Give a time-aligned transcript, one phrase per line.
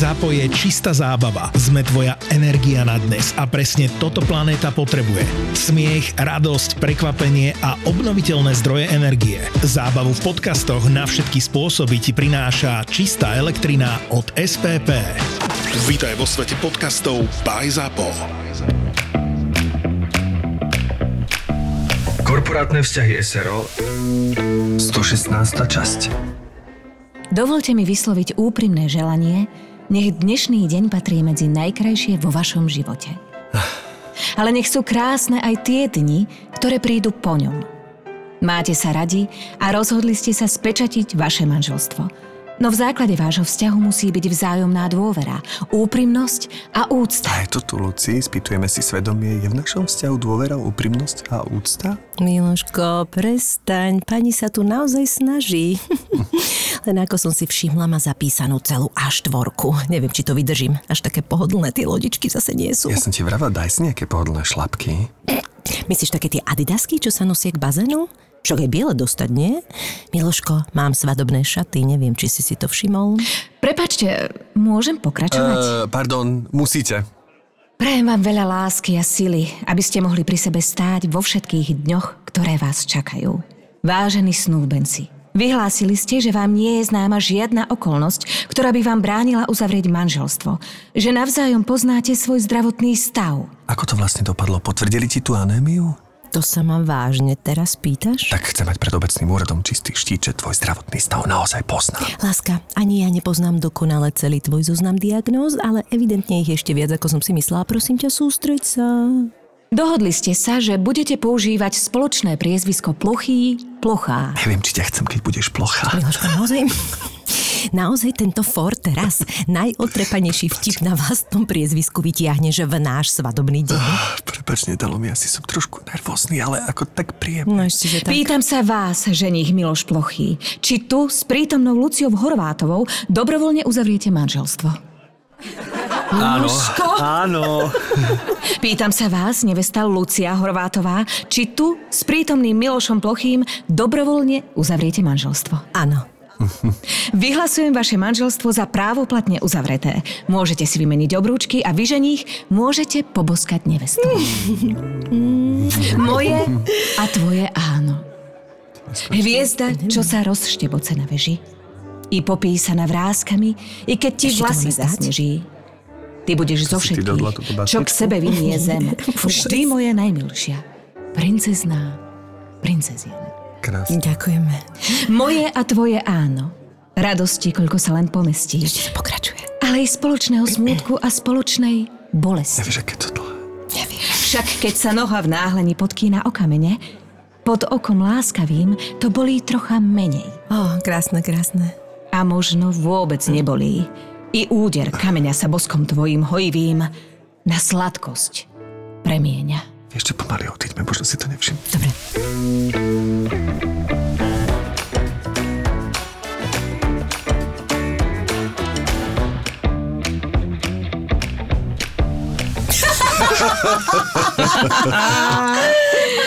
[0.00, 1.52] Zapo je čistá zábava.
[1.52, 5.28] Sme tvoja energia na dnes a presne toto planéta potrebuje.
[5.52, 9.44] Smiech, radosť, prekvapenie a obnoviteľné zdroje energie.
[9.60, 14.88] Zábavu v podcastoch na všetky spôsoby ti prináša čistá elektrina od SPP.
[15.84, 18.08] Vítaj vo svete podcastov by Zapo.
[22.24, 23.68] Korporátne vzťahy SRO
[24.80, 24.80] 116.
[25.60, 26.00] časť
[27.30, 29.46] Dovolte mi vysloviť úprimné želanie,
[29.90, 33.10] nech dnešný deň patrí medzi najkrajšie vo vašom živote.
[34.38, 37.66] Ale nech sú krásne aj tie dni, ktoré prídu po ňom.
[38.40, 39.26] Máte sa radi
[39.58, 42.29] a rozhodli ste sa spečatiť vaše manželstvo.
[42.60, 45.40] No v základe vášho vzťahu musí byť vzájomná dôvera,
[45.72, 47.32] úprimnosť a úcta.
[47.32, 51.40] A je to tu, Luci, spýtujeme si svedomie, je v našom vzťahu dôvera, úprimnosť a
[51.48, 51.96] úcta?
[52.20, 55.80] Miloško, prestaň, pani sa tu naozaj snaží.
[56.86, 59.32] Len ako som si všimla, má zapísanú celú A4.
[59.88, 60.76] Neviem, či to vydržím.
[60.84, 62.92] Až také pohodlné tie lodičky zase nie sú.
[62.92, 65.08] Ja som ti vravel, daj si nejaké pohodlné šlapky.
[65.88, 68.04] Myslíš také tie adidasky, čo sa nosie k bazénu?
[68.40, 69.60] Však aj biele dostať, nie?
[70.16, 73.20] Miloško, mám svadobné šaty, neviem, či si si to všimol.
[73.60, 75.58] Prepačte, môžem pokračovať?
[75.60, 77.04] Uh, pardon, musíte.
[77.80, 82.28] Prajem vám veľa lásky a sily, aby ste mohli pri sebe stáť vo všetkých dňoch,
[82.28, 83.40] ktoré vás čakajú.
[83.80, 89.48] Vážení snúbenci, vyhlásili ste, že vám nie je známa žiadna okolnosť, ktorá by vám bránila
[89.48, 90.60] uzavrieť manželstvo.
[90.92, 93.48] Že navzájom poznáte svoj zdravotný stav.
[93.64, 94.60] Ako to vlastne dopadlo?
[94.60, 95.96] Potvrdili ti tú anémiu?
[96.30, 98.30] To sa ma vážne teraz pýtaš?
[98.30, 101.98] Tak chcem mať pred obecným úradom čistý štít, že tvoj zdravotný stav naozaj pozná.
[102.22, 107.18] Láska, ani ja nepoznám dokonale celý tvoj zoznam diagnóz, ale evidentne ich ešte viac, ako
[107.18, 107.66] som si myslela.
[107.66, 108.86] Prosím ťa, sústreď sa.
[109.74, 114.34] Dohodli ste sa, že budete používať spoločné priezvisko Plochý, Plochá.
[114.46, 115.90] Neviem, či ťa chcem, keď budeš plochá.
[115.98, 116.62] Miloško, naozaj?
[117.70, 123.76] Naozaj tento for teraz najotrepanejší vtip na vlastnom priezvisku vytiahneš v náš svadobný deň?
[123.76, 127.52] Oh, prepač, nedalo mi, asi som trošku nervózny, ale ako tak príjemne.
[127.52, 128.10] No ešte, že tak.
[128.12, 134.90] Pýtam sa vás, ženich Miloš Plochý, či tu s prítomnou Luciou Horvátovou dobrovoľne uzavriete manželstvo?
[136.10, 136.50] Áno,
[137.00, 137.70] áno.
[138.64, 145.72] Pýtam sa vás, nevesta Lucia Horvátová, či tu s prítomným Milošom Plochým dobrovoľne uzavriete manželstvo?
[145.72, 146.19] Áno.
[147.22, 150.02] Vyhlasujem vaše manželstvo za právoplatne uzavreté.
[150.26, 154.06] Môžete si vymeniť obrúčky a vy ženích môžete poboskať nevestu.
[156.10, 156.40] Moje
[156.96, 158.02] a tvoje áno.
[159.10, 161.38] Hviezda, čo sa rozšteboce na veži.
[162.10, 163.54] I popísaná vrázkami,
[163.86, 165.32] i keď ti Ešte vlasy zasneží.
[166.26, 168.98] Ty budeš zo všetkých, čo k sebe vynie zem.
[169.22, 170.58] Vždy moje najmilšia.
[171.14, 171.94] Princezná
[172.60, 173.29] princeziena.
[173.60, 174.00] Krásne.
[174.00, 174.54] Ďakujeme.
[175.12, 176.50] Moje a tvoje áno.
[176.96, 178.60] Radosti, koľko sa len pomestí.
[178.60, 179.40] Ešte sa pokračuje.
[179.60, 182.64] Ale aj spoločného smútku a spoločnej bolesti.
[182.64, 183.36] Nevieš, aké to dlhé.
[184.30, 186.78] Však keď sa noha v náhlení podkýna o kamene,
[187.42, 190.26] pod okom láskavým to bolí trocha menej.
[190.50, 191.74] Ó, krásne, krásne.
[192.14, 193.86] A možno vôbec nebolí.
[194.30, 196.86] I úder kameňa sa boskom tvojim hojivým
[197.42, 198.46] na sladkosť
[199.02, 199.79] premieňa.
[199.90, 201.58] Ešte pomaly odíďme, možno si to nevšim.
[201.74, 201.90] Dobre.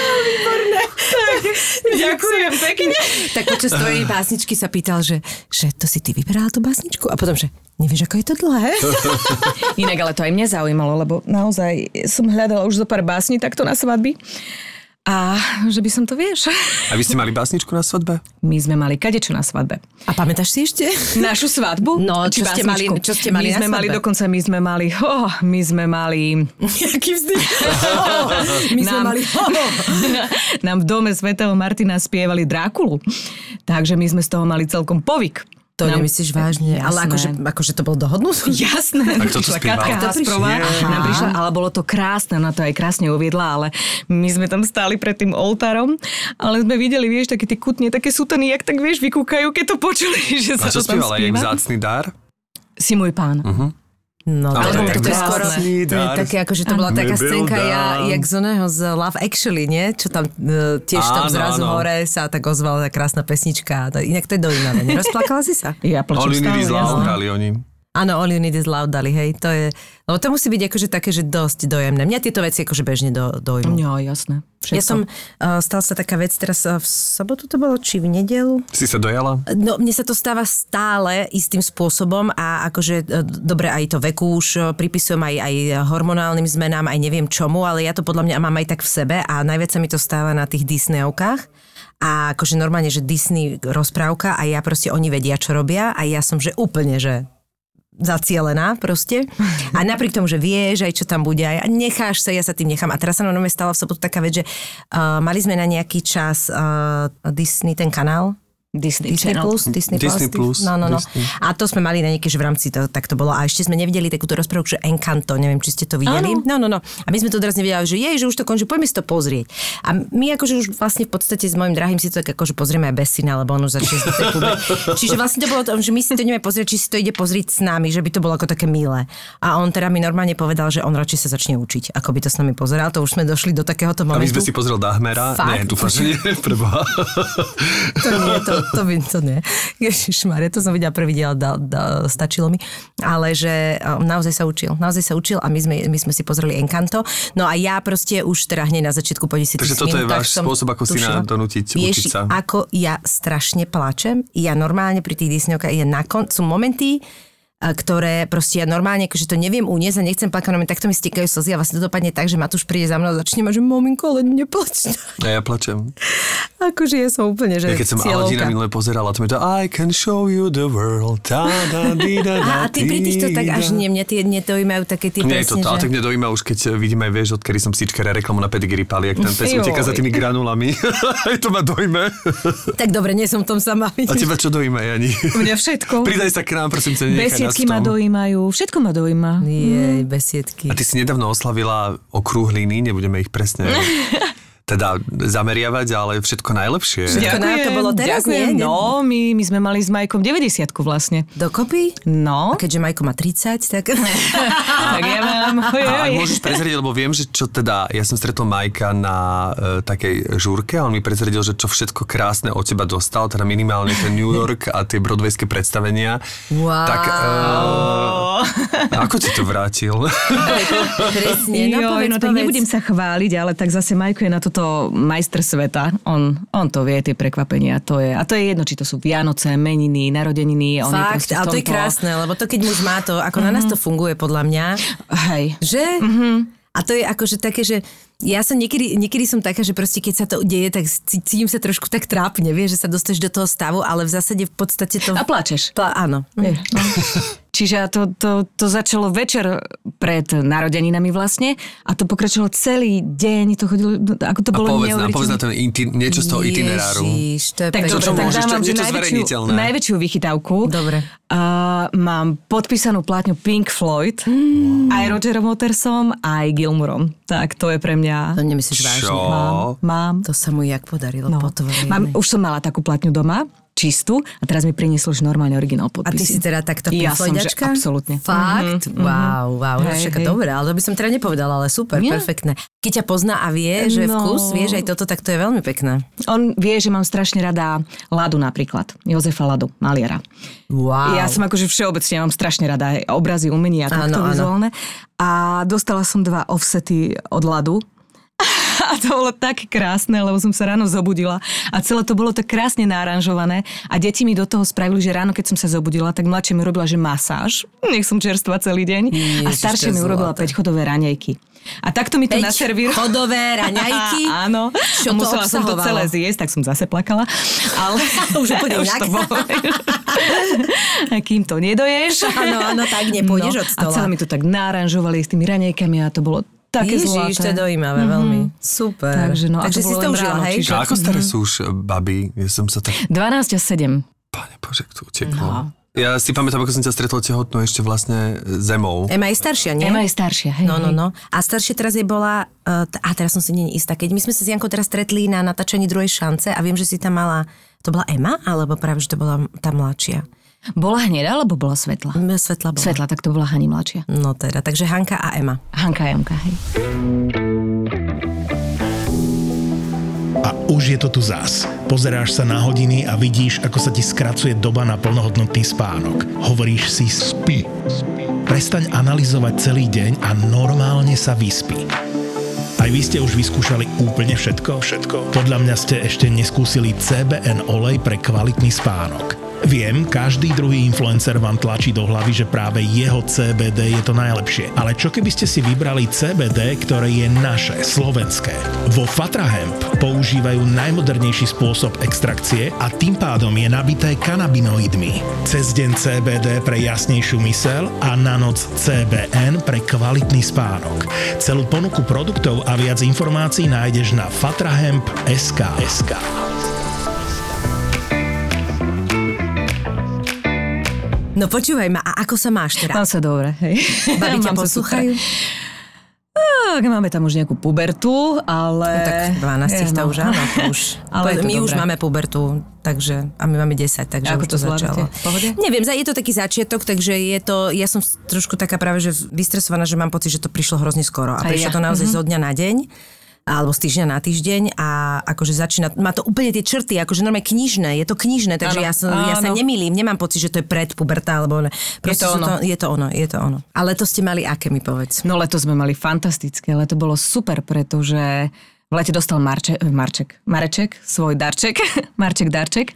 [2.03, 2.97] Ďakujem pekne.
[3.33, 7.09] Tak počas tvojej básničky sa pýtal, že, že to si ty vybrala tú básničku?
[7.09, 8.71] A potom, že nevieš, ako je to dlhé?
[9.83, 13.65] Inak ale to aj mňa zaujímalo, lebo naozaj som hľadala už zo pár básni takto
[13.65, 14.17] na svadby.
[15.03, 15.35] A
[15.67, 16.47] že by som to vieš.
[16.87, 18.23] A vy ste mali básničku na svadbe?
[18.39, 19.83] My sme mali kadečo na svadbe.
[20.07, 20.87] A pamätáš si ešte?
[21.19, 21.99] Našu svadbu?
[21.99, 23.97] No, Či čo ste mali- čo ste mali My na sme mali svadbe?
[23.99, 26.47] dokonca, my sme mali, oh, my sme mali...
[26.55, 27.45] Jaký vzdych?
[28.75, 29.21] My sme Nám- mali...
[30.65, 33.03] Nám v dome svätého Martina spievali Drákulu.
[33.65, 35.43] Takže my sme z toho mali celkom povyk.
[35.73, 37.09] To Nám- nemyslíš vážne, ale Jasné.
[37.09, 38.45] akože, akože to bolo dohodnuté?
[38.69, 39.17] Jasné.
[39.17, 39.57] A kto to?
[39.57, 40.37] Katka A prišiel?
[40.85, 43.67] nám prišla, ale bolo to krásne, ona to aj krásne uviedla, ale
[44.05, 45.97] my sme tam stáli pred tým oltárom,
[46.37, 49.75] ale sme videli, vieš, také tie kutne, také sutany, jak tak, vieš, vykúkajú, keď to
[49.75, 51.17] počuli, že A sa čo to tam spievala?
[51.41, 52.13] Vzácný dar?
[52.77, 53.41] Si môj pán.
[54.23, 55.19] No, Ale to, to to je krásne.
[55.19, 55.45] skoro,
[55.83, 59.67] to je také, akože to bola taká scénka ja, jak z oného z Love Actually,
[59.67, 59.91] nie?
[59.91, 61.75] Čo tam e, tiež tam Áno, zrazu áno.
[61.75, 63.91] hore sa tak ozvala tá krásna pesnička.
[63.91, 64.87] To- Inak to je dojímavé.
[64.87, 65.75] Nerozplakala si sa?
[65.83, 67.03] Ja plačem stále, jasné.
[67.03, 67.49] hrali oni.
[67.93, 69.69] Áno, All You Need Is Loud dali, hej, to je,
[70.09, 72.09] lebo to musí byť akože také, že dosť dojemné.
[72.09, 73.77] Mňa tieto veci akože bežne do, dojmú.
[73.77, 74.41] No, jasné.
[74.65, 74.73] Všetko.
[74.73, 78.09] Ja som, uh, stala sa taká vec teraz uh, v sobotu to bolo, či v
[78.09, 78.65] nedelu?
[78.73, 79.45] Si sa dojala?
[79.53, 84.41] No, mne sa to stáva stále istým spôsobom a akože, e, dobre, aj to veku
[84.41, 85.55] už e, pripisujem aj, aj
[85.85, 89.17] hormonálnym zmenám, aj neviem čomu, ale ja to podľa mňa mám aj tak v sebe
[89.21, 91.45] a najviac sa mi to stáva na tých Disneyovkách.
[92.01, 96.25] A akože normálne, že Disney rozprávka a ja proste, oni vedia, čo robia a ja
[96.25, 97.29] som, že úplne, že
[97.99, 99.25] zacielená proste.
[99.73, 102.73] A napriek tomu, že vieš aj čo tam bude, aj necháš sa, ja sa tým
[102.73, 102.89] nechám.
[102.89, 106.01] A teraz sa nome stala v sobotu taká vec, že uh, mali sme na nejaký
[106.01, 108.37] čas uh, Disney ten kanál,
[108.73, 109.45] Disney, Disney Channel.
[109.45, 110.97] Plus, Disney, Disney Plus, No, no, no.
[110.97, 111.21] Disney.
[111.45, 113.29] A to sme mali na nejaké, že v rámci to, tak to bolo.
[113.29, 116.33] A ešte sme nevideli takúto rozprávku, že Encanto, neviem, či ste to videli.
[116.33, 116.41] Áno.
[116.41, 116.79] No, no, no.
[116.81, 119.05] A my sme to teraz nevideli, že jej, že už to končí, poďme si to
[119.05, 119.45] pozrieť.
[119.85, 122.89] A my akože už vlastne v podstate s mojim drahým si to tak akože pozrieme
[122.89, 123.93] aj bez syna, lebo on už začne.
[125.05, 127.13] Čiže vlastne to bolo to, že my si to ideme pozrieť, či si to ide
[127.13, 129.05] pozrieť s nami, že by to bolo ako také milé.
[129.37, 132.29] A on teda mi normálne povedal, že on radšej sa začne učiť, ako by to
[132.33, 132.89] s nami pozeral.
[132.89, 134.41] To už sme došli do takéhoto A my momentu.
[134.41, 135.37] sme si pozrel Dahmera.
[135.37, 135.45] Fakt?
[135.45, 136.81] Nie, dúfam, že nie, preboha.
[138.01, 139.39] To nie, to, to, by, to nie.
[139.79, 142.57] Ježišmarja, to som videla prvý diel, da, da, stačilo mi.
[142.99, 144.75] Ale že naozaj sa učil.
[144.75, 147.03] Naozaj sa učil a my sme, my sme si pozreli Encanto.
[147.33, 150.31] No a ja proste už teda hneď na začiatku po 10 Takže toto je váš
[150.31, 151.19] spôsob, ako si tušila.
[151.19, 152.19] na- donútiť Vieš, učiť sa.
[152.25, 154.23] ako ja strašne plačem.
[154.31, 157.01] Ja normálne pri tých Disneyovkách, ja na kon, sú momenty,
[157.71, 160.95] ktoré proste ja normálne, akože to neviem uniesť a nechcem plakať, no mi takto mi
[160.97, 163.59] stekajú slzy a vlastne to dopadne tak, že Matúš príde za mnou a začne mať,
[163.59, 164.91] že mominko, len neplač.
[165.23, 165.95] A ja plačem.
[166.59, 167.99] akože ja som úplne, že Ja keď som.
[168.03, 171.23] Aladina minule pozerala, to mi to I can show you the world.
[171.23, 173.79] Ta, da, di, da, da, A, a ty pri týchto tak až da.
[173.79, 175.81] nie, mňa tie nedojímajú také tie Nie to presne, to, ale že...
[175.87, 179.11] tak mňa dojíma už, keď vidím aj, vieš, odkedy som psíčkara reklamu na Pedigree pali,
[179.11, 180.75] jak ten pes uteká za tými granulami.
[181.27, 182.11] Aj to ma dojme.
[182.75, 183.91] Tak dobre, nie som v tom sama.
[183.93, 185.11] A teba čo dojíma, Jani?
[185.13, 185.93] Mňa všetko.
[186.07, 189.31] Pridaj sa k nám, prosím ťa, nechaj Besiedky ma dojímajú, všetko ma dojíma.
[189.45, 190.65] Jej, besiedky.
[190.67, 193.69] A ty si nedávno oslavila okrúhliny, nebudeme ich presne
[194.63, 197.03] teda zameriavať, ale všetko najlepšie.
[197.11, 198.55] Všetko na to bolo teraz, ďakujem.
[198.55, 198.63] nie?
[198.63, 201.27] No, my, my sme mali s Majkom 90 vlastne.
[201.35, 202.07] Dokopy?
[202.07, 203.91] No, A keďže Majko má 30, tak...
[204.95, 205.67] tak ja mám...
[205.67, 209.17] A môžeš prezradiť, lebo viem, že čo teda, ja som stretol Majka na
[209.51, 213.43] e, takej žúrke a on mi prezradil, že čo všetko krásne od teba dostal, teda
[213.43, 216.23] minimálne ten New York a tie broadwayské predstavenia.
[216.47, 216.87] Wow.
[216.87, 220.07] Tak e, ako ti to vrátil?
[221.19, 222.39] Presne, no Joj, povedz, no tak povedz.
[222.39, 225.89] nebudem sa chváliť, ale tak zase Majko je na toto majster sveta.
[226.05, 227.81] On, on to vie, tie prekvapenia.
[227.89, 230.85] To je, a to je jedno, či to sú Vianoce, meniny, narodeniny.
[230.85, 233.41] On je Fakt, v ale to je krásne, lebo to keď muž má to, ako
[233.41, 234.65] na nás to funguje podľa mňa,
[235.33, 235.45] Hej.
[235.57, 235.83] že?
[236.05, 236.61] Mhm.
[236.73, 237.85] A to je akože také, že
[238.17, 241.45] ja som niekedy, niekedy som taká, že proste keď sa to deje, tak cí- cítim
[241.45, 244.53] sa trošku tak trápne, vieš, že sa dostaneš do toho stavu, ale v zásade v
[244.57, 245.13] podstate to...
[245.13, 245.69] A plačeš.
[245.77, 246.25] Pla- áno.
[246.33, 246.57] Je.
[247.53, 249.61] Čiže to, to, to začalo večer
[250.01, 251.53] pred narodeninami vlastne
[251.85, 255.39] a to pokračovalo celý deň, to chodilo, ako to A bolo povedz nám, povedz nám
[255.39, 257.05] ten iti, niečo z toho itineráru.
[257.05, 259.49] Ježiš, to je Tak dobre, čo tak môžeš, že niečo najväčšiu, zverejniteľné.
[259.53, 260.55] najväčšiu vychytávku.
[260.65, 260.97] Dobre.
[261.29, 261.41] A
[261.93, 264.89] mám podpísanú plátňu Pink Floyd, Mm.
[264.89, 267.13] aj Rogerom Watersom, aj Gilmorom.
[267.23, 268.33] Tak to je pre mňa...
[268.33, 269.13] To nemyslíš vážne.
[269.13, 270.15] Mám, mám.
[270.23, 271.37] To sa mu jak podarilo, No.
[271.37, 271.85] potvorené.
[271.85, 275.87] Mám, už som mala takú platňu doma, čistú, a teraz mi prinieslo už normálne originál
[275.87, 276.15] A podpisy.
[276.15, 278.17] ty si teda takto Ja som, že absolútne.
[278.17, 278.87] Fakt?
[278.87, 279.77] Mhm, Wow, wow.
[279.79, 280.25] No, Hej, však hej.
[280.25, 282.13] dobre, ale to by som teda nepovedala, ale super, Nie.
[282.13, 282.53] perfektné.
[282.79, 284.21] Keď ťa pozná a vie, že No.
[284.21, 286.05] vkus, vieš aj toto, tak to je veľmi pekné.
[286.25, 288.93] On vie, že mám strašne rada Ladu napríklad.
[289.03, 290.21] Jozefa Ladu, maliara.
[290.67, 291.15] Wow.
[291.15, 294.29] Ja som akože všeobecne mám strašne rada aj obrazy, umenia a takto áno.
[294.29, 294.69] vizuálne.
[295.15, 295.29] A
[295.63, 297.79] dostala som dva offsety od Ladu.
[298.91, 301.39] A to bolo tak krásne, lebo som sa ráno zobudila
[301.71, 305.31] a celé to bolo tak krásne naranžované a deti mi do toho spravili, že ráno,
[305.31, 309.03] keď som sa zobudila, tak mladšia mi robila, že masáž, nech som čerstva celý deň
[309.09, 310.51] a Ježiš, staršia to je mi urobila zlaté.
[310.51, 311.31] 5 chodové raňajky.
[311.79, 312.97] A takto mi to Päť naservírovala.
[312.99, 314.21] chodové raňajky?
[314.27, 314.75] Áno.
[314.99, 317.23] Čo A musela som to celé zjesť, tak som zase plakala.
[317.79, 318.03] Ale
[318.43, 319.31] Už úplne už to bolo.
[321.07, 322.27] A kým to nedoješ.
[322.27, 323.93] Áno, áno, tak nepôjdeš od A stola.
[323.95, 327.53] celé mi to tak naranžovali s tými raňajkami a to bolo také Ježiš, to je
[327.53, 327.61] zlaté.
[327.61, 328.39] dojímavé veľmi.
[328.57, 329.13] Super.
[329.29, 330.55] Takže no, a Takže to si to užila, hej?
[330.57, 332.33] čiže- A ako staré sú už e, baby?
[332.33, 332.97] Ja som sa tak...
[333.07, 333.13] 12
[333.53, 334.01] a 7.
[334.27, 335.37] Pane Bože, tu uteklo.
[335.39, 335.69] No.
[335.93, 339.05] Ja si pamätám, ako som ťa stretol tehotnú ešte vlastne zemou.
[339.07, 339.85] Ema je staršia, nie?
[339.85, 340.65] Ema je staršia, hej.
[340.65, 341.13] No, no, no.
[341.29, 344.17] A staršia teraz je bola, uh, t- a teraz som si nie istá, keď my
[344.19, 347.13] sme sa s Jankou teraz stretli na natáčaní druhej šance a viem, že si tam
[347.13, 347.45] mala,
[347.79, 350.25] to bola Ema, alebo práve, že to bola tá mladšia?
[350.71, 352.15] Bola hnedá, alebo bola svetla?
[352.15, 352.79] M, Svetla bola.
[352.79, 354.07] Svetla, tak to bola Hani mladšia.
[354.07, 355.59] No teda, takže Hanka a Ema.
[355.75, 356.55] Hanka Jamka, hej.
[360.39, 361.67] A Už je to tu zás.
[361.91, 366.23] Pozeráš sa na hodiny a vidíš, ako sa ti skracuje doba na plnohodnotný spánok.
[366.39, 367.67] Hovoríš si spí.
[368.47, 371.83] Prestaň analyzovať celý deň a normálne sa vyspí.
[372.79, 374.79] Aj vy ste už vyskúšali úplne všetko?
[374.79, 375.17] Všetko.
[375.31, 379.42] Podľa mňa ste ešte neskúsili CBN olej pre kvalitný spánok.
[379.63, 384.67] Viem, každý druhý influencer vám tlačí do hlavy, že práve jeho CBD je to najlepšie.
[384.75, 388.51] Ale čo keby ste si vybrali CBD, ktoré je naše, slovenské?
[388.91, 395.23] Vo Fatra Hemp používajú najmodernejší spôsob extrakcie a tým pádom je nabité kanabinoidmi.
[395.47, 401.07] Cez deň CBD pre jasnejšiu mysel a na noc CBN pre kvalitný spánok.
[401.39, 405.61] Celú ponuku produktov a viac informácií nájdeš na fatrahemp.sk.
[405.83, 406.11] SK.
[411.33, 412.93] No počúvaj ma, a ako sa máš teda?
[412.93, 413.81] Mám sa dobre, hej.
[414.21, 415.17] Babi ťa poslúchajú?
[416.33, 418.89] Tak, máme tam už nejakú pubertu, ale...
[418.89, 420.09] No tak 12 to no.
[420.09, 420.79] už áno, to už.
[421.13, 421.81] Ale to my už dobré.
[421.85, 422.41] máme pubertu,
[422.81, 425.05] takže, a my máme 10, takže Ako už to to, začalo.
[425.21, 425.53] pohode?
[425.61, 429.85] Neviem, je to taký začiatok, takže je to, ja som trošku taká práve, že vystresovaná,
[429.85, 431.37] že mám pocit, že to prišlo hrozne skoro.
[431.37, 431.75] A Aj prišlo ja.
[431.77, 432.13] to naozaj Mhm.
[432.17, 432.75] zo dňa na deň
[433.43, 437.43] alebo z týždňa na týždeň a akože začína, má to úplne tie črty, akože normálne
[437.43, 439.59] knižné, je to knižné, takže Áno, ja, som, ja sa áno.
[439.59, 441.71] nemýlim, nemám pocit, že to je pred puberta, alebo ne.
[441.99, 442.63] Proste to ono.
[442.63, 443.59] je to ono, je to ono.
[443.75, 445.27] Ale to ste mali aké mi povedz.
[445.27, 448.47] No leto sme mali fantastické, leto bolo super, pretože
[448.87, 451.81] v lete dostal Marče, Marček, Mareček, svoj darček,
[452.21, 452.95] Marček darček.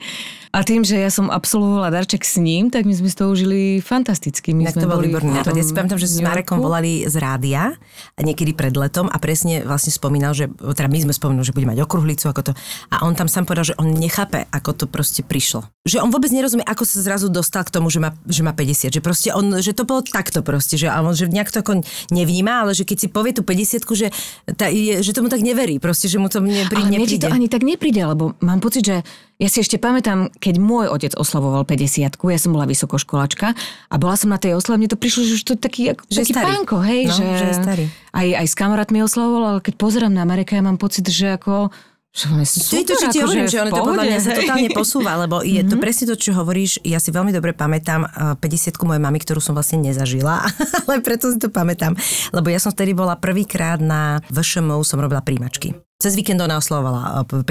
[0.56, 4.56] A tým, že ja som absolvovala darček s ním, tak my sme toho užili fantasticky.
[4.56, 5.54] My Tak sme to bol výborný nápad.
[5.54, 7.76] Ja si pamätám, že s New Marekom volali z rádia
[8.16, 11.84] niekedy pred letom a presne vlastne spomínal, že teda my sme spomínali, že bude mať
[11.84, 12.52] okruhlicu, ako to.
[12.94, 15.68] A on tam sám povedal, že on nechápe, ako to proste prišlo.
[15.84, 18.94] Že on vôbec nerozumie, ako sa zrazu dostal k tomu, že má, že má 50.
[18.94, 22.68] Že proste on, že to bolo takto proste, že, on, že nejak to ako nevníma,
[22.68, 24.08] ale že keď si povie tú 50 že,
[24.54, 27.28] tá, že tomu tak neverí, proste, že mu to neprí, Ale nepríde.
[27.28, 28.98] to ani tak nepríde, lebo mám pocit, že
[29.38, 33.54] ja si ešte pamätám, keď môj otec oslavoval 50 ja som bola vysokoškolačka
[33.90, 36.02] a bola som na tej oslave, mne to prišlo, že už to je taký, ako,
[36.10, 36.48] Že taký starý.
[36.50, 37.86] pánko, hej, No, že, že starý.
[38.18, 41.70] Aj, aj s kamarátmi oslavoval, ale keď pozerám na Amerika, ja mám pocit, že ako
[42.18, 44.70] super, je to, čo ti akože hovorím, v že ono to podľa mňa sa totálne
[44.74, 46.82] posúva, lebo je to presne to, čo hovoríš.
[46.82, 50.42] Ja si veľmi dobre pamätám eh, 50 mojej mamy, ktorú som vlastne nezažila,
[50.90, 51.94] ale preto si to pamätám.
[52.34, 55.78] Lebo ja som vtedy bola prvýkrát na VŠMU, som robila príjmačky.
[55.98, 57.46] Cez víkend ona oslavovala 50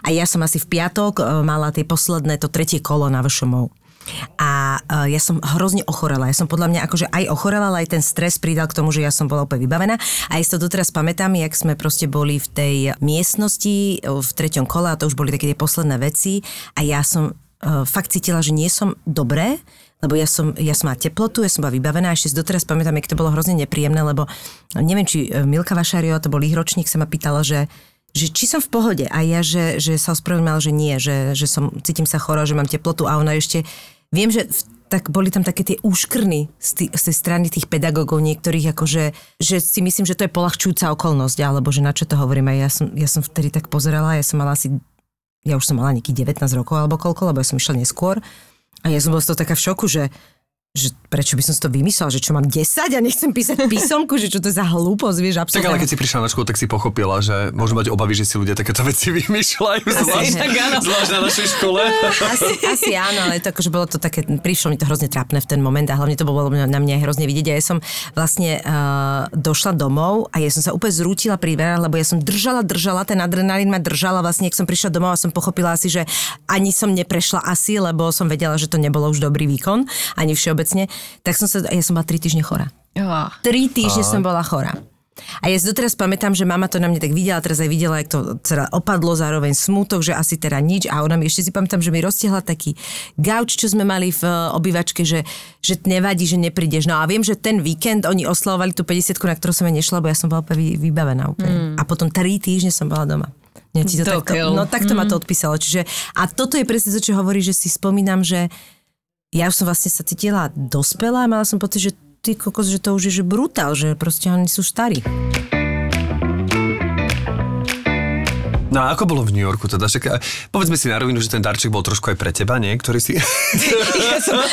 [0.00, 3.79] a ja som asi v piatok eh, mala tie posledné, to tretie kolo na VŠMU.
[4.40, 6.28] A e, ja som hrozne ochorela.
[6.28, 9.04] Ja som podľa mňa akože aj ochorela, ale aj ten stres pridal k tomu, že
[9.04, 9.94] ja som bola úplne vybavená.
[10.32, 14.30] A ja si to doteraz pamätám, jak sme proste boli v tej miestnosti e, v
[14.30, 16.40] treťom kole a to už boli také tie posledné veci
[16.76, 17.32] a ja som e,
[17.84, 19.60] fakt cítila, že nie som dobré,
[20.00, 22.96] lebo ja som, ja som mala teplotu, ja som bola vybavená ešte si doteraz pamätám,
[22.96, 24.24] jak to bolo hrozne nepríjemné, lebo
[24.80, 27.68] neviem, či Milka Vašariová, to bol ich ročník, sa ma pýtala, že
[28.10, 31.46] že či som v pohode a ja, že, že sa ospravedlňovala, že nie, že, že
[31.46, 33.62] som, cítim sa choro, že mám teplotu a ona ešte,
[34.10, 37.70] viem, že v, tak boli tam také tie úškrny z, tý, z tej strany tých
[37.70, 42.10] pedagógov niektorých, akože, že si myslím, že to je polahčujúca okolnosť, alebo že na čo
[42.10, 42.50] to hovorím.
[42.50, 44.74] A ja som, ja som vtedy tak pozerala, ja som mala asi,
[45.46, 48.18] ja už som mala nejakých 19 rokov alebo koľko, lebo ja som išla neskôr.
[48.82, 50.10] A ja som bola z toho taká v šoku, že
[50.70, 54.14] že prečo by som si to vymyslela, že čo mám 10 a nechcem písať písomku,
[54.14, 55.68] že čo to je za hlúposť, vieš, Tak absolútne.
[55.74, 58.38] ale keď si prišla na školu, tak si pochopila, že môžu mať obavy, že si
[58.38, 60.50] ľudia takéto veci vymýšľajú, zvlášť, tak
[60.86, 61.82] zvlášť na našej škole.
[62.30, 65.48] Asi, asi áno, ale to akože bolo to také, prišlo mi to hrozne trápne v
[65.50, 67.78] ten moment a hlavne to bolo na mňa hrozne vidieť a ja som
[68.14, 72.22] vlastne uh, došla domov a ja som sa úplne zrútila pri dverách, lebo ja som
[72.22, 75.90] držala, držala, ten adrenalín ma držala, vlastne, ak som prišla domov a som pochopila asi,
[75.90, 76.06] že
[76.46, 80.86] ani som neprešla asi, lebo som vedela, že to nebolo už dobrý výkon, ani všeobecne,
[81.22, 82.68] tak som sa, ja som bola tri týždne chora.
[82.98, 83.30] Ah.
[83.40, 84.74] Tri týždne som bola chorá.
[85.40, 88.00] A ja si doteraz pamätám, že mama to na mne tak videla, teraz aj videla,
[88.00, 90.88] jak to teda opadlo, zároveň smútok, že asi teda nič.
[90.88, 92.74] A ona mi ešte si pamätám, že mi roztiahla taký
[93.20, 95.24] gauč, čo sme mali v eh, obývačke, že,
[95.60, 96.88] že nevadí, že neprídeš.
[96.88, 100.00] No a viem, že ten víkend oni oslavovali tú 50 na ktorú som ja nešla,
[100.00, 101.76] bo ja som bola úplne vy- vybavená úplne.
[101.76, 103.28] A potom tri týždne som bola doma.
[103.70, 105.54] Ja ti to To takto, no takto ma to odpísalo.
[105.54, 105.86] Čiže,
[106.18, 108.50] a toto je presne to, čo hovorí, že si spomínam, že
[109.30, 112.82] ja už som vlastne sa cítila dospelá a mala som pocit, že ty kokos, že
[112.82, 115.00] to už je že brutál, že proste oni sú starí.
[118.70, 119.84] No a ako bolo v New Yorku teda?
[119.84, 122.70] Však, povedzme si na rovinu, že ten darček bol trošku aj pre teba, nie?
[122.72, 123.18] Ktorý si...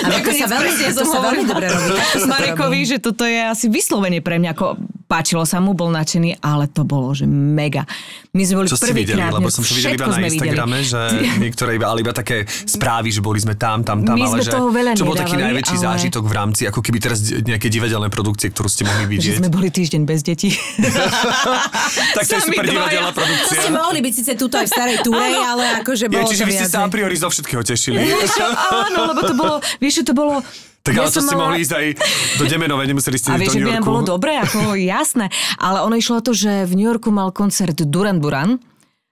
[0.04, 1.94] Ale to sa veľmi, to sa veľmi dobre robí.
[2.28, 4.66] Marekovi, že toto je asi vyslovene pre mňa ako
[5.08, 7.88] páčilo sa mu, bol nadšený, ale to bolo, že mega.
[8.34, 9.16] My sme boli Čo ste videli?
[9.16, 10.36] prvýkrát, Lebo som to videl iba na sme videli.
[10.36, 11.00] Instagrame, že
[11.40, 14.44] niektoré iba, ale iba také správy, že boli sme tam, tam, tam, My ale sme
[14.44, 17.68] že toho veľa čo bol taký najväčší ale- zážitok v rámci, ako keby teraz nejaké
[17.68, 19.36] divadelné produkcie, ktorú ste mohli Že vidieť.
[19.40, 20.52] sme boli týždeň bez detí.
[22.12, 23.58] tak to je super divadelná To produkcia.
[23.58, 26.54] ste mohli byť síce tuto aj v starej túrej, ale akože bolo čiže to vy
[26.56, 28.00] ste sa a priori zo všetkého tešili.
[28.88, 30.40] Áno, lebo to bolo, vieš, to bolo...
[30.82, 31.86] tak ale ja to som ste mala- mohli ísť aj
[32.40, 33.92] do Demenovej, nemuseli ste A ísť vieš, do že New by nám Yorku.
[33.92, 35.26] bolo dobre, ako jasné.
[35.60, 38.56] Ale ono išlo o to, že v New Yorku mal koncert Duran Duran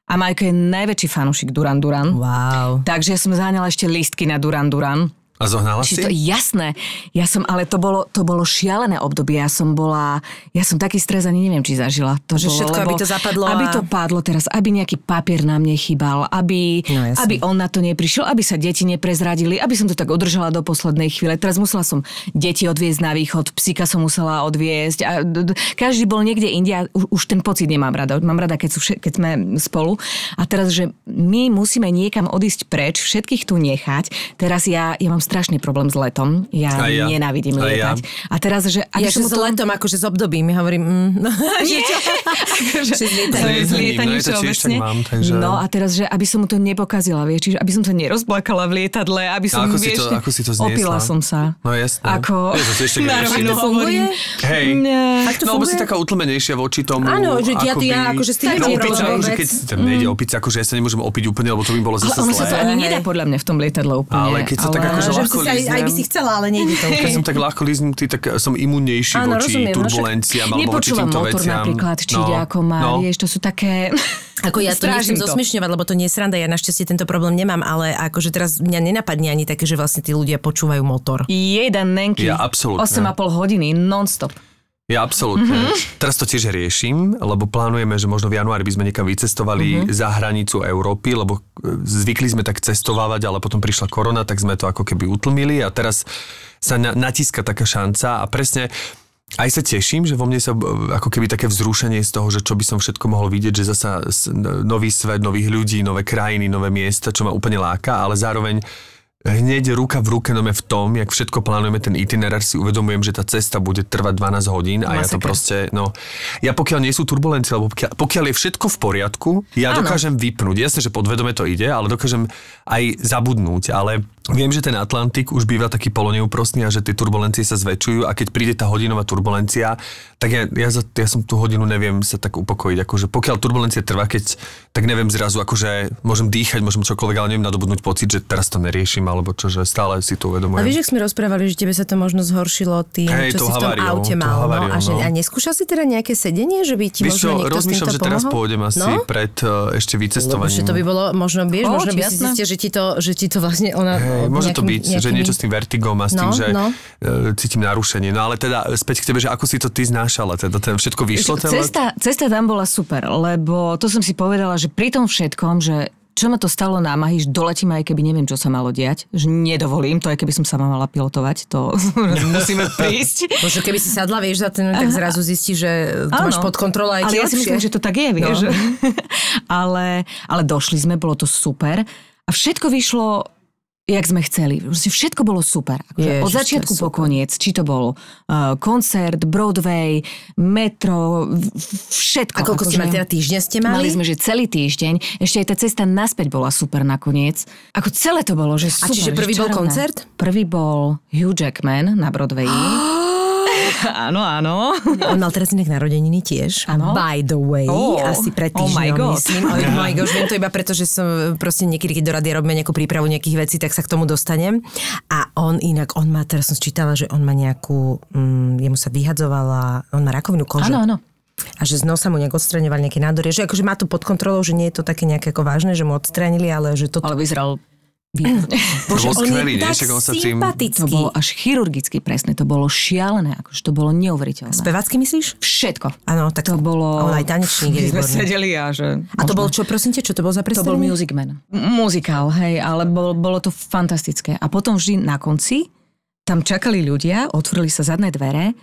[0.05, 2.15] a Majko je najväčší fanúšik Duran Duran.
[2.15, 2.85] Wow.
[2.85, 5.09] Takže ja som zaháňala ešte lístky na Duran Duran.
[5.35, 5.99] A zohnala si?
[5.99, 6.67] Čiže to jasné.
[7.11, 9.35] Ja som, ale to bolo, to bolo šialené obdobie.
[9.35, 10.23] Ja som bola,
[10.55, 12.15] ja som taký stres ani neviem, či zažila.
[12.31, 14.95] To Že bolo, všetko, lebo, aby to zapadlo Aby a- to padlo teraz, aby nejaký
[14.95, 19.59] papier na mne chýbal, aby, No, aby on na to neprišiel, aby sa deti neprezradili,
[19.59, 21.35] aby som to tak udržala do poslednej chvíle.
[21.35, 24.99] Teraz musela som deti odviezť na východ, psíka som musela odviezť.
[25.03, 28.23] A d- d- každý bol niekde inde a už, už ten pocit nemám rada.
[28.23, 29.99] Mám rada, keď, sú, vše- keď sme spolu.
[30.39, 34.39] A teraz, že my musíme niekam odísť preč, všetkých tu nechať.
[34.39, 36.45] Teraz ja, ja mám strašný problém s letom.
[36.49, 37.05] Ja, Aj ja.
[37.05, 37.91] nenávidím Aj ja.
[37.91, 37.97] lietať.
[38.27, 38.85] A teraz, že...
[38.87, 41.29] Ja som že s to- letom, akože s obdobím, ja hovorím, mm, no,
[41.63, 41.97] že čo?
[41.97, 43.65] akože, Že s lietaním.
[43.65, 44.75] s lietaním S lietaním, no, ja všeobecne.
[44.77, 47.81] mám, takže- No a teraz, že aby som mu to nepokazila, vieš, čiže aby som
[47.81, 50.75] sa nerozplakala v lietadle, aby som, A ako si vieš, to- ako si to zniesla?
[50.77, 51.57] Opila som sa.
[51.59, 52.05] No jasné.
[52.05, 52.53] Ako...
[52.53, 53.73] Je to si ešte Na rovinu To funguje?
[53.75, 54.03] hovorím.
[54.43, 54.65] Hej.
[54.77, 55.05] Nie.
[55.25, 55.83] Tak to no, lebo si funguje?
[55.83, 57.05] taká utlmenejšia voči tomu.
[57.05, 60.05] Áno, že ja- akoby- ja akože s tým Tak nemám problém že keď tam nejde
[60.07, 62.43] opica, akože ja sa nemôžem opiť úplne, lebo to by bolo Ale zase ono sa
[62.43, 62.61] to zlé.
[62.61, 64.21] ani nedá podľa mňa v tom lietadle úplne.
[64.21, 66.75] Ale keď sa tak akože Že si sa aj, aj by si chcela, ale nejde
[66.75, 70.47] to Keď som tak ľahko líznutý, tak som imunnejší Áno, voči rozumiem, no však turbulenciám
[70.51, 71.55] alebo voči Nepočúvam týmto motor veciam.
[71.55, 72.91] napríklad, či ide ako má, no.
[72.99, 73.93] vieš, to sú také...
[74.43, 77.65] Ako ja to nechcem zosmiešňovať, lebo to nie je sranda, ja našťastie tento problém nemám,
[77.65, 81.25] ale akože teraz mňa nenapadne ani také, že vlastne tí ľudia počúvajú motor.
[81.31, 82.29] Jeden nenky.
[82.29, 82.85] Ja absolútne.
[82.85, 84.35] 8,5 hodiny non-stop.
[84.85, 85.49] Ja absolútne.
[85.49, 85.65] Mhm.
[85.65, 85.97] Mm-hmm.
[85.97, 89.77] Teraz to tiež riešim, lebo plánujeme, že možno v januári by sme niekam vycestovali Mhm.
[89.89, 89.97] mm-hmm.
[89.97, 94.53] za hranicu Európy, lebo e, zvykli sme tak cestovávať, ale potom prišla korona, tak sme
[94.53, 96.05] to ako keby utlmili a teraz
[96.61, 98.69] sa na, natíska taká šanca a presne
[99.41, 100.61] aj sa teším, že vo mne sa e,
[100.93, 104.05] ako keby také vzrušenie z toho, že čo by som všetko mohol vidieť, že zasa
[104.61, 108.61] nový svet, nových ľudí, nové krajiny, nové miesta, čo ma úplne láka, ale zároveň
[109.25, 113.17] hneď ruka v ruke nome v tom, jak všetko plánujeme ten itinerár, si uvedomujem, že
[113.17, 115.91] tá cesta bude trvať 12 hodín a ja to proste, no,
[116.45, 119.81] ja pokiaľ nie sú turbulencie, alebo pokiaľ, pokiaľ je všetko v poriadku, ja Áno.
[119.81, 120.61] dokážem vypnúť.
[120.61, 122.29] Jasne, že podvedome to ide, ale dokážem
[122.69, 127.43] aj zabudnúť, ale viem, že ten Atlantik už býva taký poloneúprostný a že tie turbulencie
[127.43, 129.77] sa zväčšujú a keď príde tá hodinová turbulencia,
[130.17, 132.77] tak ja, ja, za, ja som tú hodinu neviem sa tak upokojiť.
[132.81, 134.39] Akože pokiaľ turbulencia trvá, keď
[134.71, 138.57] tak neviem zrazu, akože môžem dýchať, môžem čokoľvek, ale neviem nadobudnúť pocit, že teraz to
[138.57, 140.65] neriešim, alebo čo, že stále si to A uvedomujem.
[140.65, 143.55] vieš, ak sme rozprávali, že tebe sa to možno zhoršilo tým, Hej, čo si v
[143.55, 144.35] tom haváriou, aute mal.
[144.47, 144.99] haváriou, no, a, že, no.
[145.03, 147.87] a neskúšal si teda nejaké sedenie, že by ti Vieš možno čo, niekto s rozmýšľam,
[147.87, 148.87] týmto že teraz pôjdem asi No?
[149.05, 150.55] pred uh, ešte Lebo vycestovaním.
[150.55, 153.11] že to by bolo, možno, vieš, Ó, možno by si zistil, že ti to, že
[153.13, 153.95] ti to vlastne ona...
[153.95, 156.33] Hej, môže to nejakým- byť, že nejakými- niečo s tým vertigom a s tým, No,
[156.33, 156.65] že no.
[156.99, 158.09] e, cítim narušenie.
[158.09, 161.03] No ale teda späť k tebe, že ako si to ty znášala, teda ten všetko
[161.03, 161.67] vyšlo ten let?
[161.67, 165.77] Cesta, cesta tam bola super, lebo to som si povedala, že pri tom všetkom, že
[166.15, 169.27] čo ma to stalo námahy, že doletím aj keby neviem, čo sa malo diať, že
[169.27, 171.75] nedovolím to, aj keby som sama mala pilotovať, to
[172.31, 173.27] musíme prísť.
[173.43, 175.67] Možno keby si sadla, vieš, za ten, tak zrazu zistí, že
[176.07, 176.45] to máš Áno.
[176.47, 178.47] pod kontrolou aj Ale ja si myslím, že to tak je, vieš.
[178.47, 178.51] No.
[179.51, 181.83] ale, ale došli sme, bolo to super
[182.25, 183.34] a všetko vyšlo
[183.85, 184.57] jak sme chceli.
[184.65, 185.77] Všetko bolo super.
[185.93, 187.29] Akože Ježiš, od začiatku po koniec.
[187.37, 190.01] Či to bol uh, koncert, Broadway,
[190.41, 191.29] metro,
[191.93, 192.41] všetko.
[192.41, 193.85] A koľko ste mali, teda týždňa ste mali?
[193.85, 195.21] Mali sme, že celý týždeň.
[195.21, 197.45] Ešte aj tá cesta naspäť bola super nakoniec.
[197.77, 198.89] Ako celé to bolo, že super.
[198.89, 200.09] čiže že prvý bol koncert?
[200.17, 202.49] Prvý bol Hugh Jackman na Broadway.
[204.07, 204.73] áno, áno.
[205.05, 206.65] On mal teraz inak narodeniny tiež.
[206.67, 206.91] Áno.
[206.91, 208.01] By the way, Oh.
[208.01, 209.13] asi pred Oh my týždňom, God.
[209.17, 209.41] myslím.
[209.45, 212.55] Oh my gosh, viem to iba preto, že som proste niekedy, keď do rady robíme
[212.55, 214.61] nejakú prípravu nejakých vecí, tak sa k tomu dostanem.
[215.07, 218.89] A on inak, on má, teraz som sčítala, že on má nejakú, mm, jemu sa
[218.89, 220.69] vyhadzovala, on má rakovinu kože.
[220.69, 220.97] Áno, áno.
[221.59, 223.27] A že z nosa mu nejak odstraňovali nejaké nádory.
[223.29, 225.83] Že akože má to pod kontrolou, že nie je to také nejaké ako vážne, že
[225.83, 227.11] mu odstránili, ale že toto...
[227.11, 227.59] Ale vyzeral
[228.23, 230.39] To bol on skvelý, je tak sa tým...
[230.39, 230.81] sympatický.
[230.81, 234.55] To bolo až chirurgicky presné, to bolo šialené, akože to bolo neuveriteľné.
[234.55, 235.41] Spevácky myslíš?
[235.43, 236.07] Všetko.
[236.07, 237.01] Áno, tak To bolo...
[237.01, 238.07] A on aj tanečník je výborný.
[238.07, 239.03] sedeli a že...
[239.19, 240.87] A to bol čo, prosím te, čo to bol za To bol predstavenie?
[240.87, 241.41] Music Man.
[241.51, 244.39] Muzikál, hej, ale bol, bolo to fantastické.
[244.39, 245.67] A potom vždy na konci
[246.25, 248.55] tam čakali ľudia, otvorili sa zadné dvere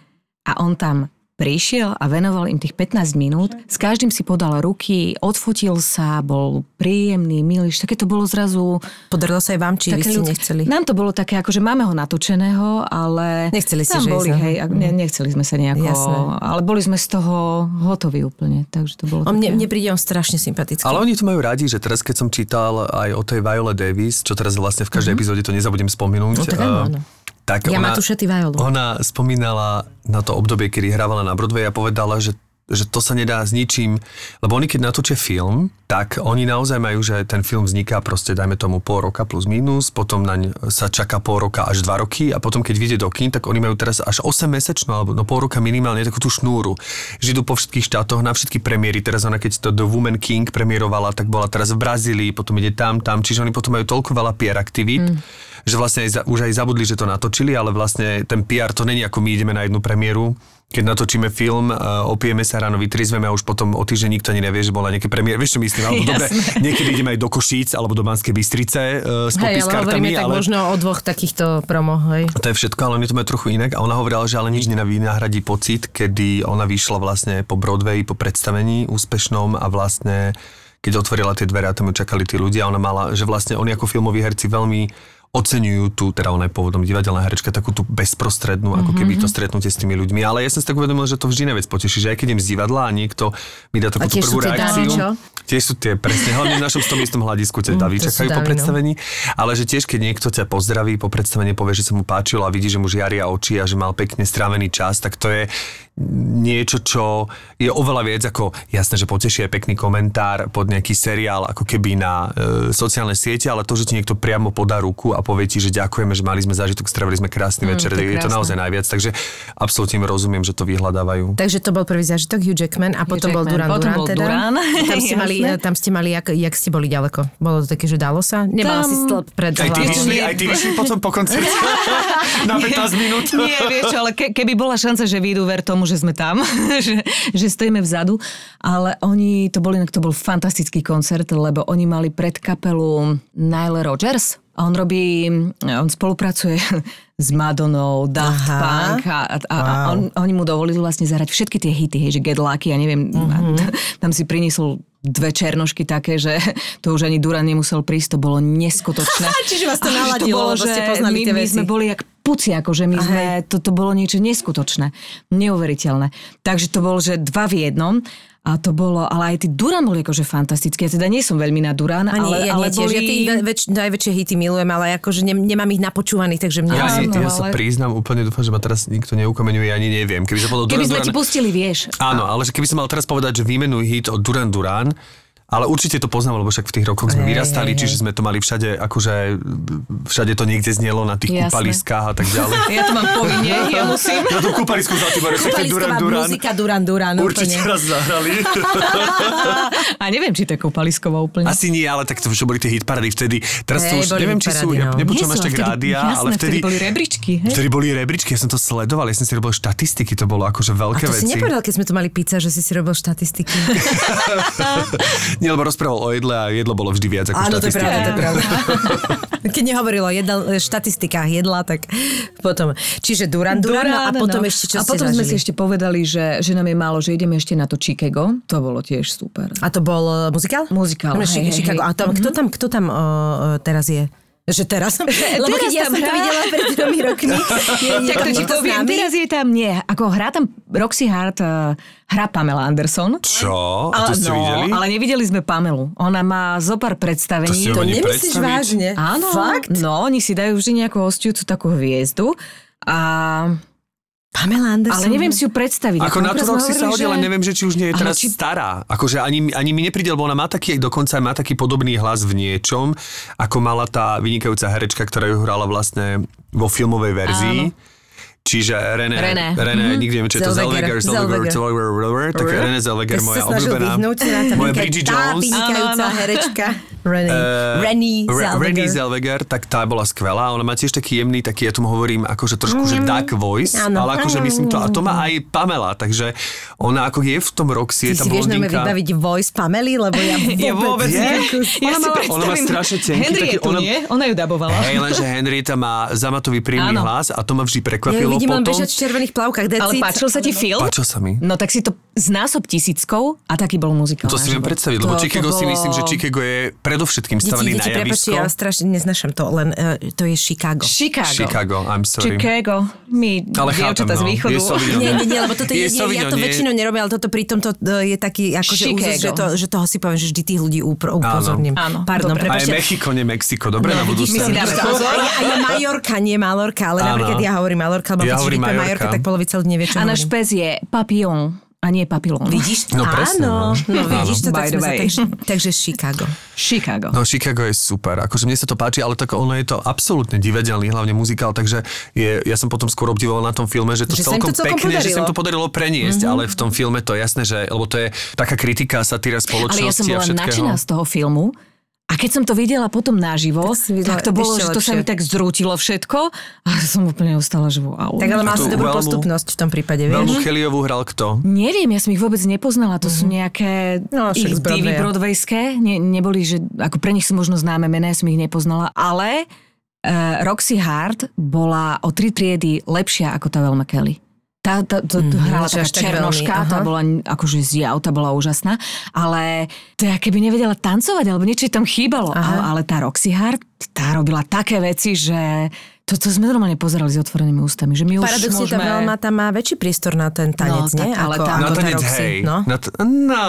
[0.47, 3.51] a on tam prišiel a venoval im tých 15 minút.
[3.66, 7.73] S každým si podal ruky, odfotil sa, bol príjemný, milý.
[7.73, 8.79] Také to bolo zrazu...
[9.09, 10.33] Podarilo sa aj vám, či vy ste ľudské.
[10.37, 10.62] nechceli?
[10.68, 13.49] Nám to bolo také, ako že máme ho natočeného, ale...
[13.51, 15.83] Nechceli ste, že boli, hej, ne, nechceli sme sa nejako...
[15.83, 16.16] Jasné.
[16.45, 19.40] Ale boli sme z toho hotoví úplne, takže to bolo On také...
[19.40, 20.85] mne, mne príde on strašne sympatický.
[20.85, 24.21] Ale oni to majú radi, že teraz keď som čítal aj o tej Viola Davis,
[24.21, 26.37] čo teraz vlastne v každej epizóde to nezabudem spomenúť.
[26.38, 27.01] No, tak áno, áno.
[27.42, 28.57] Tak Ja ona, Matúša, ty Violu.
[28.59, 32.35] Ona spomínala na to obdobie, kedy hrávala na Broadway a povedala, že
[32.72, 34.00] že to sa nedá s ničím,
[34.40, 38.57] lebo oni keď natočia film, tak oni naozaj majú, že ten film vzniká proste, dajme
[38.57, 42.40] tomu pol roka plus minus, potom naň sa čaká pol roka až dva roky a
[42.40, 45.44] potom keď vyjde do kín, tak oni majú teraz až 8 mesečnú alebo no pol
[45.44, 46.72] roka minimálne takú tú šnúru.
[47.20, 49.05] Že idú po všetkých štátoch na všetky premiéry.
[49.05, 52.72] Teraz ona keď to The Woman King premiérovala, tak bola teraz v Brazílii, potom ide
[52.72, 55.20] tam, tam, čiže oni potom majú toľko veľa PR aktivít, mm.
[55.62, 59.03] Že vlastne aj, už aj zabudli, že to natočili, ale vlastne ten PR to není
[59.07, 60.35] ako my ideme na jednu premiéru,
[60.72, 64.40] keď natočíme film, uh, opijeme sa ráno, vytrizveme a už potom o týždeň nikto ani
[64.40, 65.37] nevie, že bola nejaké premiér.
[65.37, 65.85] Vieš, čo myslím?
[65.85, 66.27] Alebo dobre,
[66.64, 70.25] niekedy ideme aj do Košíc alebo do Banskej Bystrice uh, s Hej, ale hovoríme tak
[70.25, 70.35] ale...
[70.40, 72.33] možno o dvoch takýchto promo, hej.
[72.33, 73.77] To je všetko, ale oni to majú trochu inak.
[73.77, 78.16] A ona hovorila, že ale nič nenahradí pocit, kedy ona vyšla vlastne po Broadway, po
[78.16, 80.33] predstavení úspešnom a vlastne
[80.83, 83.79] keď otvorila tie dvere a tam ju čakali tí ľudia, ona mala, že vlastne oni
[83.79, 84.90] ako filmoví herci veľmi
[85.33, 89.73] oceňujú tú, teda ona je pôvodom divadelná herečka, takú tú bezprostrednú, ako keby to stretnutie
[89.73, 90.21] s tými ľuďmi.
[90.21, 92.40] Ale ja som si tak uvedomil, že to vždy najviac poteší, že aj keď idem
[92.45, 93.33] z divadla a niekto
[93.73, 94.92] mi dá takú prvú reakciu.
[94.92, 95.16] dámy?
[95.49, 98.29] Tiež sú tie, presne, hlavne v našom 100 miestnom hľadisku tie davy to sú čakajú
[98.29, 98.49] po davy, no.
[98.53, 98.92] predstavení,
[99.33, 102.53] ale že tiež, keď niekto ťa pozdraví po predstavení, povie, že sa mu páčilo a
[102.53, 105.49] vidí, že mu žiaria oči a že mal pekne strávený čas, tak to je
[106.40, 107.29] niečo, čo
[107.61, 112.01] je oveľa viac ako, jasné, že poteší aj pekný komentár pod nejaký seriál, ako keby
[112.01, 115.58] na e, sociálne siete, ale to, že ti niekto priamo podá ruku a povie ti,
[115.58, 118.26] že ďakujeme, že mali sme zážitok, stravili sme krásny Mm, večer, to je je to
[118.26, 119.14] naozaj najviac, takže
[119.54, 121.38] absolútne im rozumiem, že to vyhľadávajú.
[121.38, 124.06] Takže to bol prvý zážitok Hugh Jackman a potom bol Jackman, Duran potom Duran bol
[124.11, 124.24] teda.
[124.26, 127.20] Duran, Tam ste mali, tam ste mali, jak, jak ste boli ďaleko?
[127.38, 128.44] Bolo to také, že dalo sa?
[128.44, 131.46] Nemala Tam- si stĺp pred Aj ty, vyšli, aj ty vyšli potom po koncerte
[132.50, 133.26] na 15 minút.
[133.38, 136.42] Nie, vieš čo, ale ke, keby bola šanca, že výjdu ver tomu, že sme tam,
[136.85, 136.98] že,
[137.30, 138.18] že stojíme vzadu,
[138.58, 143.80] ale oni, to bol inak, to bol fantastický koncert, lebo oni mali pred kapelu Nile
[143.87, 146.61] Rodgers, a on robí, on spolupracuje
[147.19, 148.59] s Madonou, Daft Aha.
[148.59, 152.21] Punk a, a, a, on, oni mu dovolili vlastne zahrať všetky tie hity, hej, že
[152.21, 153.31] Get Lucky, ja neviem, Mhm.
[153.31, 153.38] a
[154.03, 156.37] tam si priniesol dve černošky také, že
[156.83, 159.27] to už ani Duran nemusel prísť, to bolo neskutočné.
[159.45, 161.53] Čiže vás to naladilo, lebo ste poznali my, tie my veci.
[161.53, 164.95] sme boli jak puci, akože my sme, to, to bolo niečo neskutočné,
[165.33, 166.12] neuveriteľné.
[166.41, 167.99] Takže to bolo, že dva v jednom
[168.42, 170.90] a to bolo, ale aj tí Duran boli akože fantastickí.
[170.90, 172.98] Ja teda nie som veľmi na Duran, Ani, ale, ja ale tiež, boli...
[172.98, 176.74] ja tie väč, najväčšie hity milujem, ale akože ne, nemám ich napočúvaných, takže mne...
[176.74, 180.26] Ja, ja, ja sa ale- priznám, úplne dúfam, že ma teraz nikto neukameňuje, ani neviem.
[180.26, 181.94] Keby sa Keby Duran sme Duran, ti pustili, vieš.
[182.02, 184.90] Áno, ale že keby som mal teraz povedať, že výmenuj hit od Duran Duran,
[185.53, 188.11] ale určite to poznám, lebo však v tých rokoch sme Hej, vyrastali, hej, čiže sme
[188.11, 189.15] to mali všade, akože
[190.09, 191.53] všade to niekde znelo na tých Jasné.
[191.53, 192.57] kúpaliskách a tak ďalej.
[192.73, 194.25] Ja to mám povinne, ja musím.
[194.25, 195.23] Na tom kúpalisku za tým
[195.69, 196.25] Duran Duran.
[196.25, 197.69] muzika Duran Duran, Určite úplne.
[197.69, 198.31] raz zahrali.
[200.03, 201.45] A neviem, či to je kúpalisková úplne.
[201.45, 203.37] Asi nie, ale tak to už boli tie hitparady vtedy.
[203.62, 204.97] Teraz to Hej, už boli neviem, či sú, ja no.
[204.97, 207.33] nepočujem Nie až tak rádia, ale vtedy, boli rebríčky?
[207.45, 210.73] Vtedy boli rebríčky, ja som to sledoval, ja som si robil štatistiky, to bolo akože
[210.73, 211.33] A veľké to si veci.
[211.37, 213.53] nepovedal, keď sme tu mali pizza, že si si robil štatistiky.
[215.42, 217.98] Nie, lebo rozprával o jedle a jedlo bolo vždy viac ako Áno, to je pravda,
[217.98, 218.42] to je pravda.
[219.59, 221.90] Keď nehovorilo o jedal, štatistikách jedla, tak
[222.38, 222.78] potom.
[223.02, 224.46] Čiže Duran Duran, no a potom no.
[224.46, 227.35] ešte čo A potom sme si ešte povedali, že, že nám je málo, že ideme
[227.35, 228.38] ešte na to Chicago.
[228.46, 229.50] To bolo tiež super.
[229.59, 230.70] A to bol uh, muzikál?
[230.70, 231.83] Muzikál, hej, hej, Chicago.
[231.83, 231.90] hej.
[231.90, 234.07] A tam, kto tam, kto tam uh, teraz je?
[234.42, 234.98] Že teraz?
[234.98, 236.14] Lebo keď Teraz ja tam som to hrá.
[236.18, 237.37] videla pred tromi rokmi.
[237.78, 241.07] Je, je Tak to tam ti poviem, teraz je tam, nie, ako hrá tam Roxy
[241.07, 241.78] Hart, uh,
[242.11, 243.22] hrá Pamela Anderson.
[243.22, 243.94] Čo?
[243.94, 244.66] A to ste no, videli?
[244.74, 245.94] ale nevideli sme Pamelu.
[245.94, 247.70] Ona má zopár predstavení.
[247.70, 248.02] To To nemyslíš
[248.35, 248.42] predstaviť?
[248.42, 248.88] vážne?
[248.98, 249.78] Áno, Fakt?
[249.78, 252.35] no, oni si dajú vždy nejakú hostujúcu takú hviezdu
[252.83, 252.98] a...
[254.33, 254.97] Pamela Anderson.
[254.97, 256.01] Ale neviem si ju predstaviť.
[256.01, 258.16] Ako na to si sa hodí, ale neviem, že či už nie je Ale teraz
[258.16, 258.81] či- stará.
[258.88, 262.33] Akože ani, ani mi nepríde, lebo ona má taký, dokonca má taký podobný hlas v
[262.40, 262.97] niečom,
[263.37, 267.61] ako mala tá vynikajúca herečka, ktorá ju hrala vlastne vo filmovej verzii.
[268.42, 269.47] Čiže René, René.
[269.55, 270.01] René mm-hmm.
[270.03, 270.99] nikde neviem, čo je to Zellweger.
[270.99, 271.92] Zellweger, Zellweger, Zellweger.
[272.03, 273.92] Zellweger, tak René Zellweger, moja obľúbená,
[274.59, 275.47] moja Bridget tá Jones.
[275.55, 276.07] Áno, áno.
[276.11, 276.66] herečka.
[277.03, 277.35] Renny,
[277.79, 278.88] Renny Re- Renée Zellweger.
[278.88, 280.51] Zellweger, tak tá bola skvelá.
[280.51, 283.87] Ona má tiež taký jemný, taký, ja tomu hovorím, akože trošku, že duck voice, Mm.
[283.88, 283.99] Áno.
[284.01, 286.33] ale akože myslím to, a to má aj Pamela, takže
[286.77, 288.79] ona ako je v tom Roxy, je Ty tá si vieš nám blondinka.
[288.81, 291.19] vybaviť voice Pamely, lebo ja vôbec, Ja vôbec nie.
[291.19, 291.38] nie.
[291.53, 293.97] Ona Ja si má- ona má strašne tenký taký- Henrietu, ona- nie?
[294.07, 294.75] Ona ju dabovala.
[294.83, 297.03] Hej, lenže Henrieta má zamatový príjemný Áno.
[297.03, 298.73] hlas a to ma vždy Ja prekvapilo vidím len potom.
[298.73, 299.65] bežať v červených plavkách.
[299.75, 300.81] Ale páčil sa ti film?
[300.81, 301.37] Páčil sa mi.
[301.38, 304.29] No tak si to znásob tisíckou a taký bol muzikál.
[304.29, 307.87] To si viem predstaviť, lebo Chicago si myslím, že Chicago je predovšetkým stavaný Deti, na
[307.88, 308.37] deti, javisko.
[308.37, 310.85] ja strašne neznašam to, len uh, to je Chicago.
[310.85, 311.33] Chicago.
[311.33, 312.37] Chicago, I'm sorry.
[312.37, 312.87] Chicago.
[313.09, 314.28] My Ale chápem, dievčatá z no.
[314.28, 314.52] východu.
[314.52, 315.00] Je Sauvignon.
[315.00, 316.44] Nie, nie, nie, lebo toto Je je, nie, ja to nie.
[316.44, 319.85] väčšinou nerobím, ale toto pri tomto e, je taký, akože úzus, že, to, že toho
[319.88, 321.74] si poviem, že vždy tých ľudí upro, upozorním.
[321.76, 322.48] Áno, Pardon, dobre.
[322.48, 322.72] A je prepačte.
[322.72, 323.66] Mexiko, nie Mexiko.
[323.72, 324.37] Dobre, na budúce.
[324.37, 325.09] my si dáme pozor.
[325.09, 327.09] A je, a je Majorka, nie Malorka, ale Áno.
[327.16, 329.07] napríklad ja hovorím Malorka, lebo Ja keď Majorka.
[329.12, 332.47] Tak polovica ľudí nevie, čo A náš pes je papillon a nie papillon.
[332.47, 332.95] Vidíš?
[332.95, 333.90] No presne, Áno, no.
[333.90, 336.25] no vidíš to, By tak sme sa, takže, takže Chicago.
[336.55, 337.11] Chicago.
[337.11, 340.38] No Chicago je super, akože mne sa to páči, ale tak ono je to absolútne
[340.38, 341.83] divadelný, hlavne muzikál, takže
[342.14, 344.79] je, ja som potom skôr obdivoval na tom filme, že to Že celkom, to celkom
[344.79, 345.27] pekne, že sa podarilo.
[345.27, 346.33] to podarilo preniesť, mm-hmm.
[346.38, 349.47] ale v tom filme to je jasné, že, lebo to je taká kritika, satíra Ale
[349.51, 351.51] spoločnosti ja som a bola nadšená z toho filmu.
[352.12, 354.92] A keď som to videla potom naživo, Tak videla tak, to bolo, že to sa
[354.92, 354.94] lepšie.
[354.94, 356.18] mi tak zrútilo všetko
[356.62, 358.12] a som úplne ostala, že wow.
[358.14, 360.20] Tak ale mal si dobrú veľmu- postupnosť v tom prípade, vieš?
[360.20, 361.40] Veľmu Kellyovú hral kto?
[361.40, 363.01] Neviem, ja som ich vôbec nepoznala.
[363.01, 365.75] To sú nejaké No, ich divy broadwayské.
[365.75, 368.92] Ne, neboli, že ako pre nich sú možno známe mená, ja som ich nepoznala.
[368.92, 369.48] Ale
[370.05, 370.09] uh,
[370.42, 374.20] Roxy Hart bola o tri triedy lepšia ako tá Velma Kelly.
[374.62, 378.79] Tá, tá, to, to hrala taká černoška, veľmi, tá bola akože zjav, tá bola úžasná,
[379.11, 379.66] ale
[379.98, 383.59] to ja keby nevedela tancovať, alebo niečo tam chýbalo, ale, ale tá Roxy Hart,
[383.90, 385.66] tá robila také veci, že
[386.07, 388.85] to, to sme normálne pozerali s otvorenými ústami, že my už Paradoxne tá môžeme...
[388.87, 391.11] veľma tam má väčší priestor na ten tanec, No, nie?
[391.11, 392.35] tak, ale ako, tá- ako Na tá tanec, Roxy, hej.
[392.42, 392.57] No.
[392.62, 393.44] Na t- no.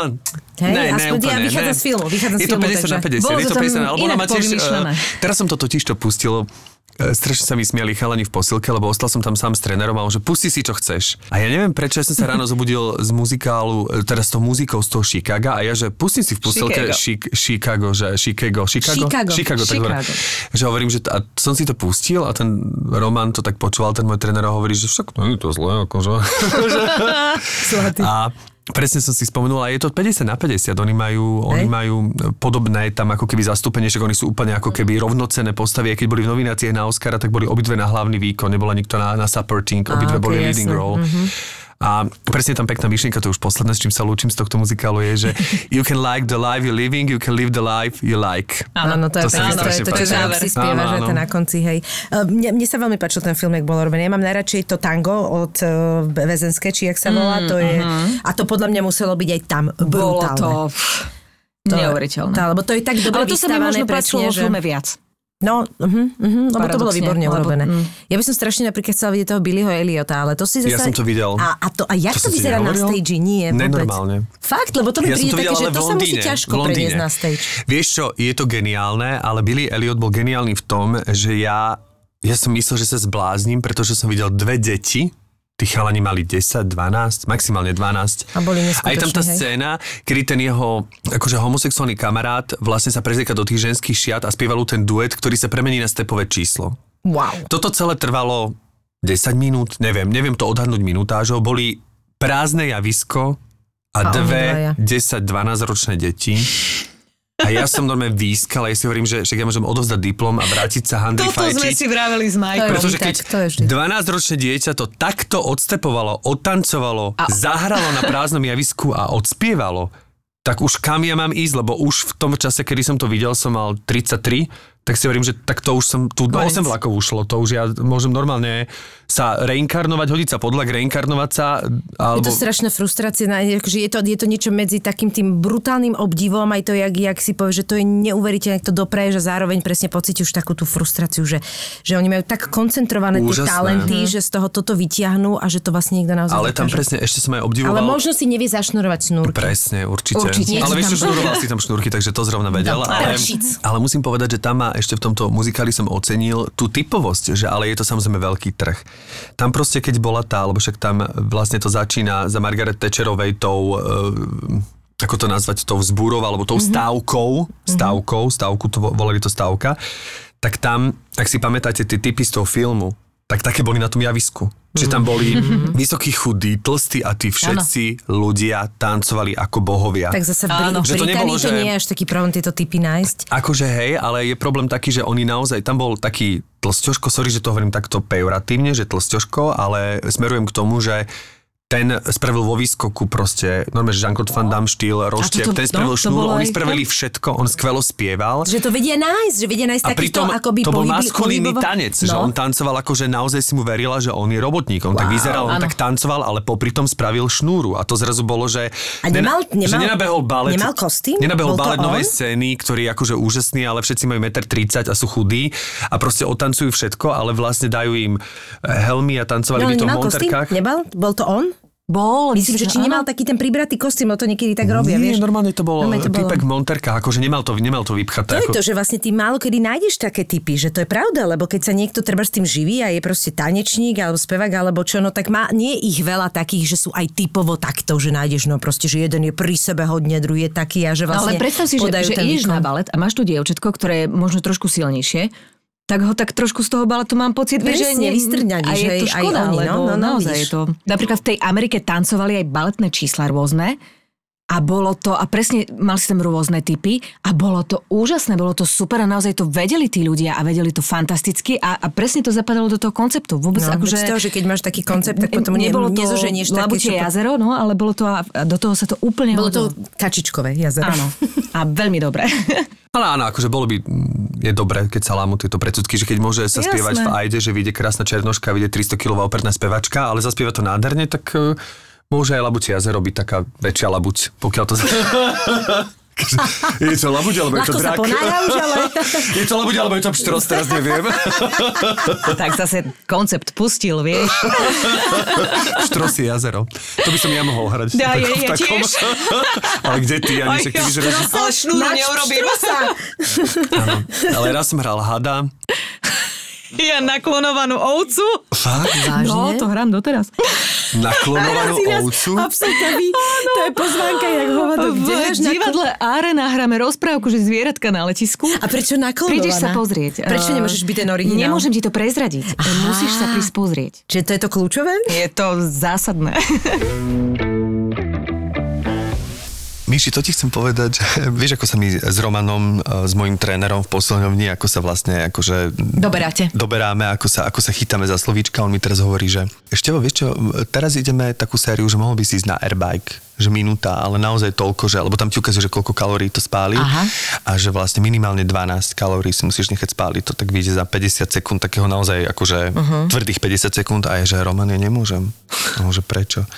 [0.53, 1.77] Hej, ne, ne, aspoň ja úplne, vychádzam ne.
[1.77, 3.53] z filmu, vychádzam z je to filmu, 50 na takže- 50, Bolo je to to
[3.53, 4.91] tam 50 na, lebo ona inak má tiež, povymýšľané.
[4.91, 8.69] uh, teraz som toto tiež to pustil, uh, strašne sa mi smiali chalani v posilke,
[8.69, 11.17] lebo ostal som tam sám s trénerom a on, že pusti si, čo chceš.
[11.33, 14.41] A ja neviem, prečo ja som sa ráno zobudil z muzikálu, e, teda s tou
[14.41, 16.93] muzikou z toho Chicaga a ja, že pusti si v posilke Chicago.
[16.93, 19.31] Chic- Chicago, že Chicago, Chicago, Chicago.
[19.33, 19.97] Chicago, tak hovorím.
[20.05, 20.11] Chicago.
[20.53, 23.97] Že hovorím, že t- a som si to pustil a ten Roman to tak počúval,
[23.97, 26.13] ten môj tréner hovorí, že však no, je to zlé, akože.
[28.05, 28.29] A
[28.71, 30.71] presne som si spomenul, a je to 50 na 50.
[30.79, 35.03] Oni majú, oni majú podobné tam ako keby zastúpenie, že oni sú úplne ako keby
[35.03, 35.91] rovnocené postavy.
[35.91, 38.95] A keď boli v novináciách na Oscara, tak boli obidve na hlavný výkon, nebola nikto
[38.95, 41.03] na, na supporting, obidve ok, boli leading role.
[41.83, 44.55] A presne tam pekná myšlienka, to je už posledné, s čím sa lúčim z tohto
[44.55, 45.29] muzikálu, je, že
[45.75, 48.63] you can like the life you're living, you can live the life you like.
[48.71, 50.15] Áno, to je To sa mi pekné, to je to, čo páči.
[50.23, 51.07] Roxy spieva, Áno, že áno.
[51.11, 51.77] to na konci, hej.
[52.07, 54.07] Uh, Mne, mne sa veľmi páčil ten film, jak bol robený.
[54.07, 55.11] Ja mám najradšej to tango
[55.43, 55.69] od uh,
[56.07, 57.83] Väzenské, či jak sa volá, to je,
[58.23, 60.39] a to podľa mňa muselo byť aj tam Bolo brutálne.
[60.39, 60.51] to
[61.63, 62.31] To- neuveriteľné.
[62.31, 64.43] Tá, lebo to je tak dobre Ale to sa mi možno páčilo vo že...
[64.43, 64.99] filme viac.
[65.43, 67.67] No, uh-huh, uh-huh, lebo to bolo výborne lebo- urobené.
[67.67, 68.07] mm.
[68.07, 70.71] Ja by som strašne napríklad chcela vidieť toho Billyho Eliota, ale to si zase...
[70.71, 71.35] Ja som to videl.
[71.35, 73.19] A, a, to, a jak To to, vyzerá na stage?
[73.19, 73.67] Nie, vôbec.
[73.67, 74.23] Nenormálne.
[74.39, 77.09] Fakt, lebo to mi Ja príde to také, že to sa musí ťažko preniesť na
[77.11, 77.43] stage.
[77.67, 81.75] Vieš čo, je to geniálne, ale Billy Elliot bol geniálny v tom, že ja,
[82.23, 85.11] ja som myslel, že sa zblázním, pretože som videl dve deti,
[85.53, 88.33] tí chalani mali 10, 12, maximálne 12.
[88.33, 89.37] A boli A je tam tá hej?
[89.37, 94.33] scéna, kedy ten jeho akože homosexuálny kamarát vlastne sa prezrieka do tých ženských šiat a
[94.33, 96.73] spievalu ten duet, ktorý sa premení na stepové číslo.
[97.05, 97.45] Wow.
[97.51, 98.57] Toto celé trvalo
[99.05, 101.43] 10 minút, neviem, neviem to odhadnúť minutážou.
[101.43, 101.83] Boli
[102.17, 103.35] prázdne javisko
[103.93, 105.21] a, A dve dvaja.
[105.21, 106.33] 10-12 ročné deti.
[107.43, 110.45] A ja som normálne výskal ja si hovorím, že však ja môžem odovzdať diplom a
[110.47, 111.75] vrátiť sa handry Toto sme fajčiť.
[111.75, 112.69] si vraveli s Majkom.
[112.71, 113.63] Pretože keď Vintage, to je vždy.
[113.69, 117.25] 12-ročné dieťa to takto odstepovalo, odtancovalo, a...
[117.29, 119.93] zahralo na prázdnom javisku a odspievalo,
[120.43, 123.31] tak už kam ja mám ísť, lebo už v tom čase, kedy som to videl,
[123.31, 124.51] som mal 33,
[124.83, 126.59] tak si hovorím, že tak to už som, tu Konec.
[126.59, 128.67] 8 vlakov ušlo, to už ja môžem normálne
[129.07, 132.25] sa reinkarnovať, hodiť sa podľak, reinkarnovať sa, Je alebo...
[132.27, 136.67] to strašná frustrácia, akože je to, je to niečo medzi takým tým brutálnym obdivom, aj
[136.67, 140.35] to, jak, jak si povie, že to je neuveriteľné, to dopraješ a zároveň presne pocítiš
[140.35, 141.39] takú tú frustráciu, že,
[141.85, 143.53] že oni majú tak koncentrované tie Úžasné.
[143.53, 146.99] talenty, že z toho toto vytiahnú a že to vlastne nikto naozaj Ale tam presne
[146.99, 147.79] ešte som aj obdivoval...
[147.79, 149.35] Ale možno si nevie zašnurovať snúrky.
[149.37, 150.19] Presne, určite.
[150.19, 150.59] Určite.
[150.59, 152.81] Ale vieš, tam- šnuroval si tam šnúrky, takže to zrovna vedel.
[152.81, 153.15] No, ale,
[153.61, 157.45] ale musím povedať, že tam má ešte v tomto muzikáli som ocenil tú typovosť, že
[157.47, 158.77] ale je to samozrejme veľký trh.
[159.37, 163.77] Tam proste, keď bola tá, lebo však tam vlastne to začína za Margaret Thatcherovej tou...
[163.77, 169.27] Uh, ako to nazvať, tou vzbúrou, alebo tou stávkou, stávkou, stávku, to vo- volali to
[169.27, 169.75] stávka,
[170.39, 172.95] tak tam, ak si pamätáte tie typy z toho filmu,
[173.27, 174.51] tak také boli na tom javisku.
[174.73, 175.37] Čiže tam boli
[175.77, 180.09] vysokí chudí, tlstí a tí všetci ľudia tancovali ako bohovia.
[180.09, 180.81] Tak zase v Áno.
[180.81, 183.17] Že to nebolo, Británii to že- nie je až taký problém tieto typy nájsť.
[183.29, 187.45] Akože hej, ale je problém taký, že oni naozaj, tam bol taký tlsťoško, sorry, že
[187.45, 191.05] to hovorím takto pejoratívne, že tlsťoško, ale smerujem k tomu, že
[191.65, 195.89] ten spravil vo výskoku proste, normálne, že Jean-Claude Van Damme štýl, roštep, toto- ten spravil
[195.89, 198.45] no, šnúru, oni aj- spravili všetko, on skvelo spieval.
[198.45, 202.05] Že to vedia nájsť, že vedia nájsť A pritom akoby to bol maskulínny tanec, no.
[202.05, 204.85] že on tancoval ako, že naozaj si mu verila, že on je robotník.
[204.85, 205.65] On wow, tak vyzeral, on áno.
[205.65, 207.73] tak tancoval, ale popri tom spravil šnúru.
[207.73, 208.69] A to zrazu bolo, že...
[209.01, 210.53] A nemal- že nemal- nenabehol balet.
[210.53, 211.17] nemal kostým?
[211.17, 214.53] Nenabehol balet novej scény, ktorý je akože úžasný, ale všetci majú 1,30
[214.85, 215.49] m a sú chudí
[215.89, 218.13] a proste otancujú všetko, ale vlastne dajú im
[218.61, 220.47] helmy a tancovali No, by to v monterkách.
[220.53, 220.85] Nebal?
[220.93, 221.49] Bol to on?
[221.93, 222.33] Bol.
[222.33, 222.85] Myslím, že či áno.
[222.89, 225.21] nemal taký ten pribratý kostým, lebo to niekedy tak robia, Nie, vieš?
[225.21, 226.25] normálne to bol Normálne to bolo.
[226.25, 228.33] typek v monterkách, akože nemal to, nemal to vypchaté.
[228.33, 228.55] To je ako...
[228.57, 231.69] to, že vlastne ty málo kedy nájdeš také typy, že to je pravda, lebo keď
[231.69, 235.13] sa niekto treba s tým živí a je proste tanečník alebo spevák alebo čo, no
[235.13, 238.57] tak má, nie je ich veľa takých, že sú aj typovo takto, že nájdeš, no
[238.57, 241.43] proste, že jeden je pri sebe hodne, druhý je taký a že No, vlastne ale
[241.43, 242.53] predstav si, že, že ideš výkon.
[242.55, 245.29] na balet a máš tu dievčatko, ktoré je možno trošku silnejšie,
[245.83, 248.87] tak ho tak trošku z toho baletu mám pocit, vieš, že Presne, vystrňaní, a je
[249.03, 250.59] to aj škoda, oni, no, no, no, naozaj je to...
[250.87, 253.75] Napríklad v tej Amerike tancovali aj baletné čísla rôzne
[254.43, 258.51] a bolo to, a presne mal si tam rôzne typy a bolo to úžasné, bolo
[258.51, 262.27] to super a naozaj to vedeli tí ľudia a vedeli to fantasticky a, a presne
[262.27, 263.39] to zapadalo do toho konceptu.
[263.39, 264.03] Vôbec No, akože...
[264.19, 267.01] že keď máš taký koncept, tak potom ne, nebolo to nezoženieš také, Labutie čo...
[267.01, 269.89] jazero, no, ale bolo to a a do toho sa to úplne Bolo to hodilo.
[269.97, 270.89] kačičkové jazero.
[270.89, 271.05] Áno.
[271.53, 272.25] A veľmi dobre.
[272.93, 273.81] Ale áno, akože bolo by,
[274.37, 276.77] je dobré, keď sa lámu tieto predsudky, že keď môže sa Jasné.
[276.77, 280.61] spievať v Ajde, že vyjde krásna černoška, vyjde 300 kilová operná spevačka, ale zaspieva to
[280.61, 281.57] nádherne, tak e,
[282.11, 284.75] môže aj Labuť jazero byť taká väčšia labuť, pokiaľ to...
[286.77, 287.97] je to labuť, alebo je to drak?
[287.97, 288.75] ponára už, ale...
[289.41, 291.01] je to labuť, alebo je to pštros, teraz neviem.
[292.37, 294.29] tak zase koncept pustil, vieš.
[295.89, 296.69] Štros je jazero.
[297.01, 297.97] To by som ja mohol hrať.
[297.97, 298.93] Ja, Tak- ja, takom- tiež.
[299.81, 301.15] ale kde ty, Ani, však ty vyzeráš...
[301.33, 302.45] Ale šnúru neurobím.
[304.37, 305.49] Ale raz som hral hada.
[306.93, 308.25] Ja naklonovanú ovcu.
[308.51, 308.89] Fakt?
[309.05, 309.29] Vážne?
[309.29, 310.29] No, to hrám doteraz.
[310.97, 312.37] Naklonovanú ovcu?
[312.37, 313.07] Absolútne vy,
[313.45, 314.87] to je pozvánka, jak hovado.
[314.93, 318.49] V divadle Arena hráme rozprávku, že zvieratka na letisku.
[318.61, 319.41] A prečo naklonovaná?
[319.41, 320.25] Prídeš sa pozrieť.
[320.25, 321.41] Prečo Eh, nemôžeš byť ten originál?
[321.49, 322.57] Nemôžem ti to prezradiť.
[322.85, 323.93] Musíš sa prísť pozrieť.
[324.09, 324.93] Čiže to je to kľúčové?
[325.09, 326.33] Je to zásadné.
[329.93, 331.05] Míši, to ti chcem povedať, že
[331.39, 335.29] vieš, ako sa mi s Romanom, e, s mojim trénerom v posledňovni, ako sa vlastne
[335.29, 336.49] akože Doberáte.
[336.49, 338.65] doberáme, ako sa, ako sa chytáme za slovíčka.
[338.65, 340.33] On mi teraz hovorí, že ešte vieš čo,
[340.73, 344.57] teraz ideme takú sériu, že mohol by si ísť na airbike, že minúta, ale naozaj
[344.57, 347.05] toľko, že, lebo tam ti ukazuje, že koľko kalórií to spáli Aha.
[347.45, 351.29] a že vlastne minimálne 12 kalórií si musíš nechať spáliť, to tak vyjde za 50
[351.29, 353.03] sekúnd, takého naozaj akože uh-huh.
[353.13, 355.29] tvrdých 50 sekúnd a je, že Roman, ja nemôžem.
[355.77, 356.49] No, že prečo?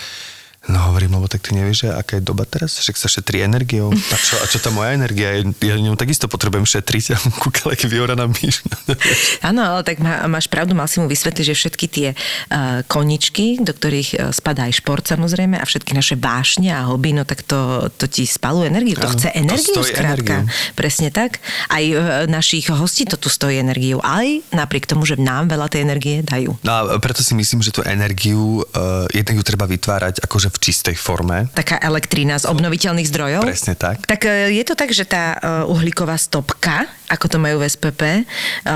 [0.66, 2.82] No hovorím, lebo tak ty nevieš, že aká je doba teraz?
[2.82, 3.94] Však sa šetrí energiou.
[4.14, 5.38] A čo, a čo tá moja energia?
[5.38, 7.06] Ja, ja ňu takisto potrebujem šetriť.
[7.14, 8.66] A kúkal, aký vyoraná myš.
[9.50, 13.62] Áno, ale tak má, máš pravdu, mal si mu vysvetliť, že všetky tie uh, koničky,
[13.62, 17.46] do ktorých uh, spadá aj šport samozrejme a všetky naše vášne a hobby, no tak
[17.46, 18.98] to, to ti spaluje energiu.
[18.98, 20.34] To Áno, chce energiu stojí skrátka.
[20.48, 20.74] energiu.
[20.74, 21.44] Presne tak.
[21.70, 24.02] Aj uh, našich hostí to tu stojí energiu.
[24.02, 26.58] Aj napriek tomu, že nám veľa tej energie dajú.
[26.66, 30.58] No a preto si myslím, že tú energiu, uh, jednak ju treba vytvárať akože v
[30.72, 31.52] čistej forme.
[31.52, 33.44] Taká elektrína z obnoviteľných zdrojov.
[33.44, 34.08] Presne tak.
[34.08, 38.02] Tak e, je to tak, že tá e, uhlíková stopka, ako to majú v SPP,
[38.02, 38.24] e,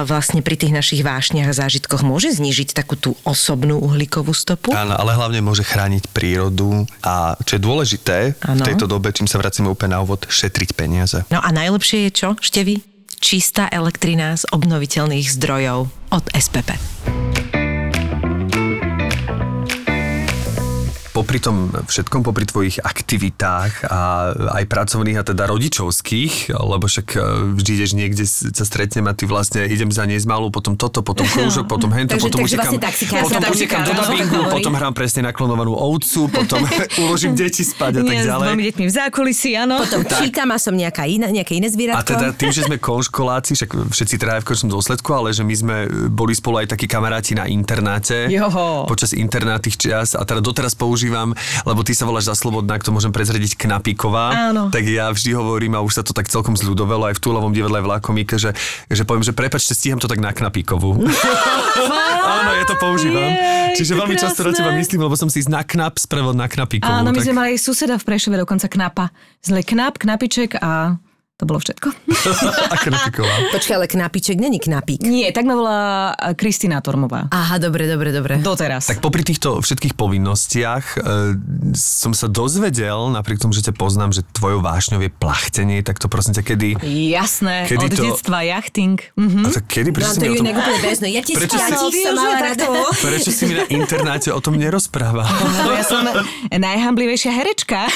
[0.03, 4.75] vlastne pri tých našich vášniach a zážitkoch môže znížiť takú tú osobnú uhlíkovú stopu?
[4.75, 8.59] Áno, ale hlavne môže chrániť prírodu a čo je dôležité Áno.
[8.59, 11.23] v tejto dobe, čím sa vracíme úplne na úvod, šetriť peniaze.
[11.31, 12.83] No a najlepšie je čo, Števi?
[13.19, 17.58] Čistá elektrina z obnoviteľných zdrojov od SPP.
[21.19, 23.99] Popri tom všetkom, popri tvojich aktivitách a
[24.53, 27.19] aj pracovných a teda rodičovských, lebo však e,
[27.53, 31.25] vždy ideš niekde, s- sa stretnem a ty vlastne idem za nezmalú, potom toto, potom
[31.35, 32.79] krúžok, potom hento, Takže- potom takže utekam, vlastne
[33.19, 36.59] potom taxikár, utekam do áno, dabingu, tak potom hrám presne naklonovanú ovcu, potom
[37.03, 38.47] uložím deti spať a tak s ďalej.
[38.47, 39.75] dvomi deťmi v zákulisí, áno.
[39.81, 42.07] Potom čítam a som nejaká iná, nejaké iné A zvieratko.
[42.07, 45.75] teda tým, že sme konškoláci, však všetci traja v končnom dôsledku, ale že my sme
[46.07, 48.29] boli spolu aj takí kamaráti na internáte.
[48.29, 48.85] Joho.
[48.85, 51.08] Počas internátnych čias a teda doteraz používam,
[51.65, 54.53] lebo ty sa voláš za Slobodná, ak to môžem prezrediť Knapíková.
[54.53, 54.69] Áno.
[54.69, 57.81] Tak ja vždy hovorím a už sa to tak celkom zľudovelo aj v Túlovom divadle
[57.81, 58.53] v Lakomike, že,
[58.87, 61.01] že poviem, že prepačte, stíham to tak na Knapíkovú.
[62.29, 63.31] Áno, ja to používam.
[63.33, 66.45] Jej, Čiže veľmi často na teba myslím, lebo som si ísť na knap spravil na
[66.45, 66.89] Knapíkovú.
[66.89, 67.25] Áno, my tak...
[67.25, 69.09] sme mali suseda v Prešove, dokonca knapa.
[69.41, 71.01] Zle knap, knapiček a
[71.39, 71.87] To bolo všetko.
[72.67, 73.55] A knapikoval.
[73.55, 74.99] Počkaj, ale knapiček není knapík.
[75.01, 75.79] Nie, tak ma volá
[76.35, 77.31] Kristina Tormová.
[77.31, 78.43] Aha, dobre, dobre, dobre.
[78.43, 78.85] Doteraz.
[78.85, 81.39] Tak popri týchto všetkých povinnostiach e,
[81.73, 86.11] som sa dozvedel, napriek tomu, že ťa poznám, že tvojou vášňou je plachtenie, tak to
[86.11, 86.67] prosím ťa, kedy...
[87.07, 88.99] Jasné, Kedy od to- detstva jachting.
[89.15, 89.39] Mhm.
[89.39, 90.75] A tak kedy, prečo No, si to mi o tom...
[90.81, 91.07] bežné.
[91.09, 92.67] Ja ti Prečo si- ti som mala rada.
[93.07, 95.23] Prečo si mi na internáte o tom nerozprával?
[95.23, 96.03] Lebo ja som
[96.51, 97.87] najhamblivejšia herečka.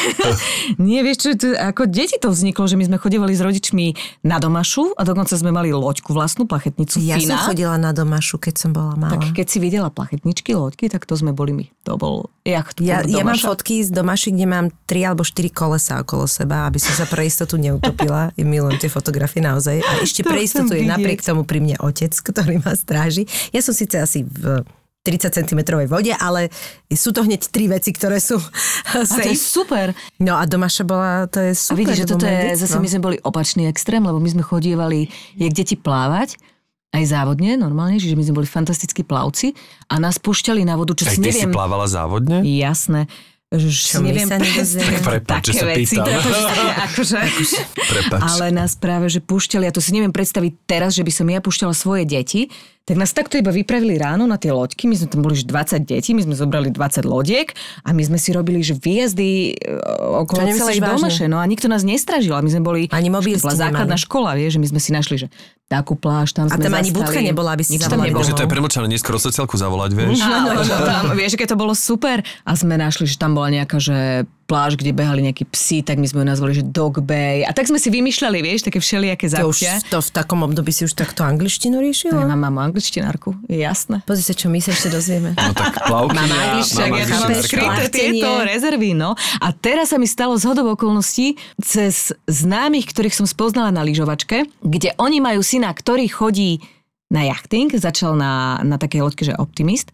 [0.80, 3.86] Nie, vieš čo, to, ako deti to vzniklo, že my sme chodevali s rodičmi
[4.22, 7.36] na domašu a dokonca sme mali loďku vlastnú, plachetnicu Ja Fina.
[7.42, 9.18] som chodila na domašu, keď som bola malá.
[9.18, 11.66] Tak keď si videla plachetničky, loďky, tak to sme boli my.
[11.84, 12.80] To bol jacht.
[12.80, 16.78] Ja, ja mám fotky z domaši, kde mám tri alebo štyri kolesa okolo seba, aby
[16.78, 18.30] som sa pre istotu neutopila.
[18.40, 19.82] Ja milujem tie fotografie naozaj.
[19.82, 20.90] A ešte To pre istotu je vidieť.
[20.90, 23.26] napriek tomu pri mne otec, ktorý ma stráži.
[23.52, 24.64] Ja som síce asi v
[25.04, 26.48] 30 cm vode, ale
[26.90, 28.40] sú to hneď tri veci, ktoré sú
[28.90, 29.92] A to je super.
[30.18, 31.78] No a domaša bola, to je A super.
[31.78, 32.62] vidíš, že to toto je, detstvo.
[32.64, 36.40] zase my sme boli opačný extrém, lebo my sme chodievali, jak deti plávať,
[36.90, 39.52] aj závodne normálne, čiže my sme boli fantastickí plavci
[39.88, 41.52] a nás púšťali na vodu, čo Aj si ty si neviem...
[41.52, 42.40] plávala závodne?
[42.42, 43.10] Jasné.
[43.50, 45.94] Že Čo si neviem sa predstaviť Prepáč, že sa veci.
[45.94, 46.06] pýtam.
[46.06, 46.26] Prepáč,
[46.58, 47.18] že- akože,
[47.76, 48.22] Prepač.
[48.24, 51.38] ale nás práve, že púšťali, ja to si neviem predstaviť teraz, že by som ja
[51.38, 52.50] púšťala svoje deti,
[52.84, 55.88] tak nás takto iba vypravili ráno na tie loďky, my sme tam boli už 20
[55.88, 57.56] detí, my sme zobrali 20 lodiek
[57.88, 61.72] a my sme si robili že výjazdy e, To okolo celej domaše, no a nikto
[61.72, 64.04] nás nestražil, a my sme boli, Ani mobil základná nemali.
[64.04, 65.28] škola, vieš, že my sme si našli, že
[65.72, 67.00] takú pláž, tam A sme tam ani zastali.
[67.00, 68.20] budka nebola, aby si Nič tam nebolo.
[68.20, 70.20] Bože, to je premlčané, neskoro sociálku zavolať, vieš?
[70.20, 72.20] Ale že tam, vieš, aké to bolo super.
[72.44, 76.08] A sme našli, že tam bola nejaká, že pláž, kde behali nejakí psi, tak my
[76.08, 77.44] sme ju nazvali, že Dog Bay.
[77.44, 80.84] A tak sme si vymýšľali, vieš, také všelijaké To už to v takom období si
[80.84, 82.28] už takto angličtinu Ja riešila?
[82.28, 84.04] mám mamu angličtinárku, je jasné.
[84.04, 85.32] Pozri sa, čo my sa ešte dozvieme.
[85.34, 87.48] No tak plavky Mám a angličtinu, Však mám ja mám angličtinárka.
[87.48, 89.10] skryté tieto rezervy, no.
[89.40, 94.90] A teraz sa mi stalo zhodov okolností cez známych, ktorých som spoznala na lyžovačke, kde
[95.00, 96.60] oni majú syna, ktorý chodí
[97.14, 99.94] na jachting, začal na, na takej loďke, že optimist.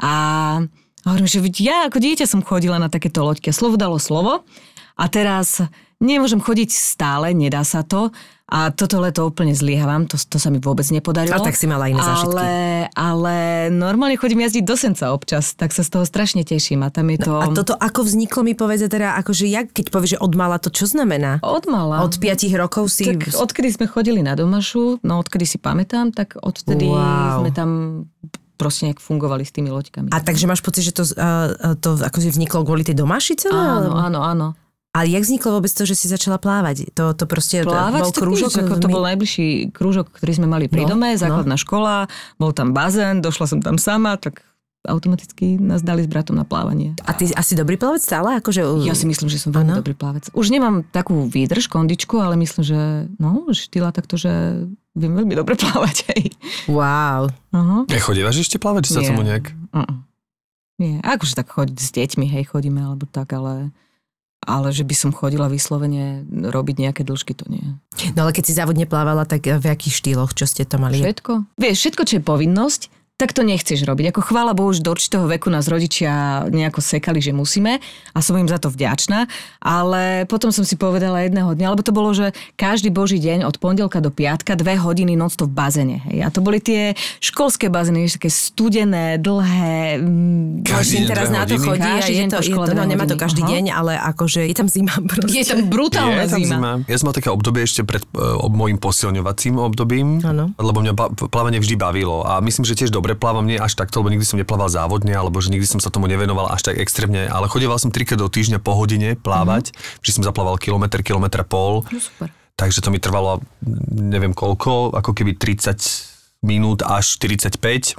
[0.00, 0.58] A
[1.06, 3.52] hovorím, že ja ako dieťa som chodila na takéto loďky.
[3.52, 4.44] Slovo dalo slovo.
[4.94, 5.58] A teraz
[5.98, 8.14] nemôžem chodiť stále, nedá sa to.
[8.44, 11.32] A toto leto úplne zliehavam, to, to sa mi vôbec nepodarilo.
[11.32, 12.38] A tak si mala iné zážitky.
[12.38, 12.52] Ale,
[12.92, 13.34] ale
[13.72, 16.84] normálne chodím jazdiť do Senca občas, tak sa z toho strašne teším.
[16.84, 17.40] A tam je to...
[17.40, 20.68] A toto ako vzniklo mi povedze teda, akože jak, keď povieš, že od mala, to
[20.68, 21.40] čo znamená?
[21.40, 22.04] Od mala.
[22.04, 23.16] Od 5 rokov si...
[23.16, 27.42] tak odkedy sme chodili na domašu, no odkedy si pamätám, tak odtedy Wow.
[27.42, 27.70] sme tam
[28.54, 30.08] proste nejak fungovali s tými loďkami.
[30.10, 33.58] A takže máš pocit, že to, uh, to akože vzniklo kvôli tej domaši celé?
[33.58, 34.46] Áno, áno, áno.
[34.94, 36.86] A jak vzniklo vôbec to, že si začala plávať?
[36.94, 38.54] To, to proste Plávať, bol krúžok?
[38.54, 42.06] ako to bol najbližší krúžok, ktorý sme mali pri No, dome, základná škola,
[42.38, 44.46] bol tam bazén, došla som tam sama, tak
[44.86, 46.94] automaticky nás dali s bratom na plávanie.
[47.08, 48.38] A ty asi dobrý plavec stále?
[48.38, 49.80] Akože, Ja si myslím, že som veľmi Áno.
[49.82, 50.30] dobrý plávec.
[50.30, 52.80] Už nemám takú výdrž, kondičku, ale myslím, že
[53.18, 54.30] no, štýla takto, že
[54.94, 55.96] viem veľmi dobre plávať.
[56.14, 56.22] Hej.
[56.70, 57.30] Wow.
[57.54, 57.78] Aha.
[57.90, 59.52] Ja chodívaš ešte plávať, či sa tomu nejak...
[59.74, 60.02] Uh-uh.
[60.74, 63.70] Nie, akože tak chodiť s deťmi, hej, chodíme, alebo tak, ale
[64.44, 67.64] ale že by som chodila vyslovene robiť nejaké dĺžky, to nie.
[68.12, 71.00] No ale keď si závodne plávala, tak v akých štýloch, čo ste to mali?
[71.00, 71.56] Všetko?
[71.56, 72.80] Vieš, všetko, čo je povinnosť,
[73.14, 74.10] tak to nechceš robiť.
[74.10, 77.78] Ako chvála Bohu, už do určitého veku nás rodičia nejako sekali, že musíme
[78.10, 79.30] a som im za to vďačná.
[79.62, 83.62] Ale potom som si povedala jedného dňa, lebo to bolo, že každý boží deň od
[83.62, 85.96] pondelka do piatka dve hodiny non-stop v bazene.
[86.10, 86.26] Hej.
[86.26, 90.02] A to boli tie školské bazény, vieš, také studené, dlhé.
[90.02, 92.74] mm, Každý deň teraz dve na to chodí a Každý je to, po je to
[92.74, 93.50] no, nemá to každý aha.
[93.54, 95.38] deň, ale akože je tam zima proste.
[95.38, 96.50] Je tam brutálna Je zima.
[96.58, 96.72] zima.
[96.90, 100.50] Ja som mal také obdobie ešte pred uh, môjim posilňovacím obdobím, Áno.
[100.58, 104.00] lebo mňa ba- plávanie vždy bavilo a myslím, že tiež dobre plávam nie až takto,
[104.00, 107.28] lebo nikdy som neplával závodne, alebo že nikdy som sa tomu nevenoval až tak extrémne,
[107.28, 111.46] ale chodieval som trikrát do týždňa po hodine plávať, vždy som zaplával kilometr, kilometr a
[111.46, 112.32] pol, No super.
[112.56, 113.44] takže to mi trvalo
[113.92, 115.76] neviem koľko, ako keby 30
[116.40, 117.92] minút až 45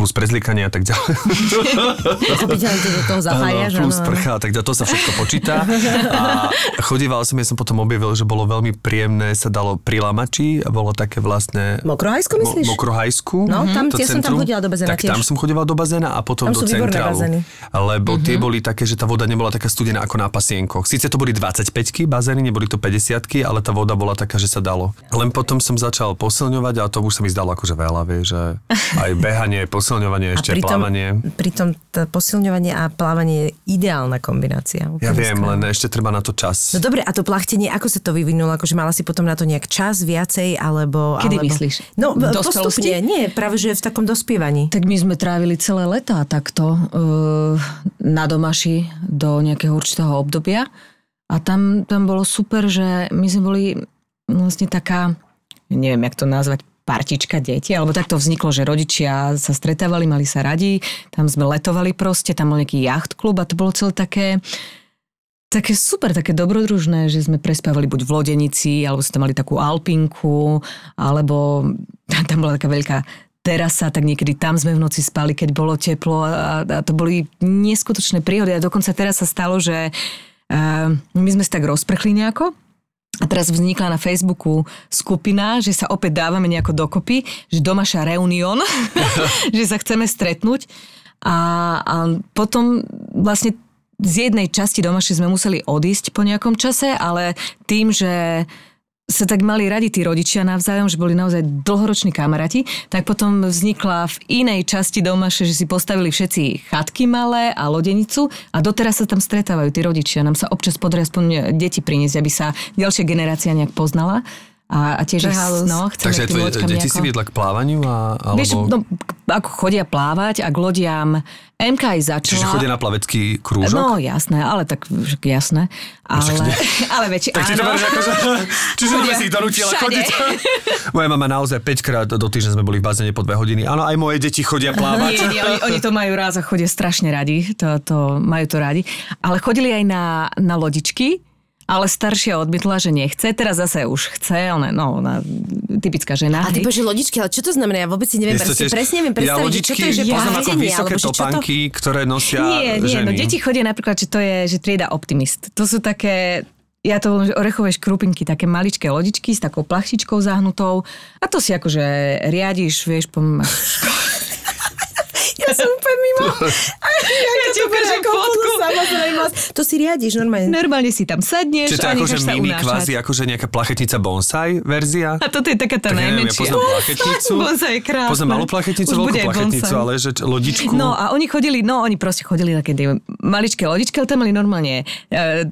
[0.00, 1.12] plus prezlikanie a tak ďalej.
[2.40, 3.76] Do toho zapájaš.
[3.76, 5.60] Áno, plus prcha, tak to sa všetko počíta.
[6.08, 6.48] A
[6.80, 10.72] chodíval som, ja som potom objavil, že bolo veľmi príjemné, sa dalo pri Lamači, a
[10.72, 11.84] bolo také vlastne...
[11.84, 12.64] Mokrohajsko myslíš?
[12.64, 13.38] Mo- Mokrohajsku.
[13.44, 14.38] No, tam- ja som tam centrum.
[14.40, 15.10] chodila do bazéna Tak tiež.
[15.12, 17.18] tam som chodila do bazéna a potom Tam do centrálu.
[17.18, 17.38] bazény.
[17.70, 20.88] Lebo tie boli také, že tá voda nebola taká studená ako na pasienkoch.
[20.88, 21.76] Sice to boli 25
[22.06, 24.96] bazény, neboli to 50 ale tá voda bola taká, že sa dalo.
[25.10, 28.40] Len potom som začal posilňovať a to už sa mi zdalo akože veľa, vieš, že
[28.96, 29.89] aj behanie, posilňovanie,
[30.38, 31.06] ešte pritom, plávanie.
[31.34, 34.86] pritom to posilňovanie a plávanie je ideálna kombinácia.
[35.02, 35.58] Ja viem, skvelá.
[35.58, 36.76] len ešte treba na to čas.
[36.76, 38.54] No dobre, a to plachtenie, ako sa to vyvinulo?
[38.54, 41.18] Akože mala si potom na to nejak čas viacej, alebo...
[41.18, 41.46] Kedy alebo...
[41.50, 41.74] myslíš?
[41.98, 44.70] No, V postupne, nie, práve že v takom dospievaní.
[44.70, 47.56] Tak my sme trávili celé letá takto uh,
[47.98, 50.70] na domaši do nejakého určitého obdobia
[51.30, 53.64] a tam, tam bolo super, že my sme boli
[54.26, 55.14] vlastne taká,
[55.70, 60.26] neviem, jak to nazvať, partička detí, alebo tak to vzniklo, že rodičia sa stretávali, mali
[60.26, 60.82] sa radi,
[61.14, 64.42] tam sme letovali proste, tam bol nejaký jacht klub a to bolo celé také,
[65.46, 69.62] také super, také dobrodružné, že sme prespávali buď v Lodenici, alebo sme tam mali takú
[69.62, 70.58] alpinku,
[70.98, 71.70] alebo
[72.28, 72.98] tam bola taká veľká
[73.40, 77.24] terasa, tak niekedy tam sme v noci spali, keď bolo teplo a, a to boli
[77.40, 78.52] neskutočné príhody.
[78.52, 82.52] A dokonca teraz sa stalo, že uh, my sme sa tak rozprchli nejako
[83.18, 88.62] a teraz vznikla na Facebooku skupina, že sa opäť dávame nejako dokopy, že domaša reunión,
[89.56, 90.70] že sa chceme stretnúť.
[91.20, 91.36] A,
[91.84, 91.96] a
[92.32, 92.80] potom
[93.12, 93.58] vlastne
[94.00, 97.36] z jednej časti domaše sme museli odísť po nejakom čase, ale
[97.68, 98.46] tým, že
[99.10, 104.06] sa tak mali radi tí rodičia navzájom, že boli naozaj dlhoroční kamaráti, tak potom vznikla
[104.06, 109.10] v inej časti domaše, že si postavili všetci chatky malé a lodenicu a doteraz sa
[109.10, 110.22] tam stretávajú tí rodičia.
[110.22, 114.22] Nám sa občas podarí aspoň deti priniesť, aby sa ďalšia generácia nejak poznala
[114.70, 116.94] a, a tiež ich, no, chceme Takže tvoje deti nejako...
[116.94, 117.82] si viedla k plávaniu?
[117.82, 118.38] A, alebo...
[118.38, 118.86] Vieš, no,
[119.26, 121.18] ako chodia plávať a k lodiam
[121.58, 122.38] MK aj začala.
[122.38, 123.74] Čiže chodia na plavecký krúžok?
[123.74, 124.86] No jasné, ale tak
[125.26, 125.66] jasné.
[126.06, 126.22] Ale,
[126.94, 127.58] ale väčšie, tak áno.
[127.58, 128.12] to ako, že,
[128.78, 130.06] čiže chodia si ich donútila chodiť.
[130.96, 133.66] Moja mama naozaj 5 krát do týždňa sme boli v bazéne po 2 hodiny.
[133.66, 135.18] Áno, aj moje deti chodia plávať.
[135.18, 137.42] Nie, nie, oni, oni to majú rád a chodia strašne radi.
[137.58, 138.86] To, to, majú to radi.
[139.18, 141.26] Ale chodili aj na, na lodičky
[141.70, 145.22] ale staršia odmietla, že nechce, teraz zase už chce, ona, no, ona,
[145.78, 146.42] typická žena.
[146.42, 147.86] A ty povieš, lodičky, ale čo to znamená?
[147.86, 150.04] Ja vôbec si neviem, presne, tiež, presne neviem predstaviť, ja lodičky, čo to je, že
[150.10, 153.06] poznám ako vysoké topánky, ktoré nosia Nie, nie, ženy.
[153.06, 155.54] no deti chodia napríklad, že to je, že trieda optimist.
[155.54, 156.42] To sú také,
[156.82, 160.82] ja to volám, že orechové škrupinky, také maličké lodičky s takou plachtičkou zahnutou
[161.22, 163.38] a to si akože riadiš, vieš, pom...
[165.40, 166.24] ja som úplne mimo.
[167.08, 168.50] ja ti ukážem fotku.
[169.56, 170.48] To si riadiš normálne.
[170.52, 175.16] Normálne si tam sadneš Čiže to je akože mini kvázi, akože nejaká plachetnica bonsai verzia?
[175.18, 176.46] A toto je taká tá tak najmenšia.
[176.46, 177.32] Ja poznám plachetnicu.
[177.42, 178.10] Bonsai je krásne.
[178.12, 180.72] Poznám malú plachetnicu, veľkú plachetnicu, ale že lodičku.
[180.76, 182.74] No a oni chodili, no oni proste chodili na tie
[183.20, 184.84] maličké lodičky, ale tam mali normálne e,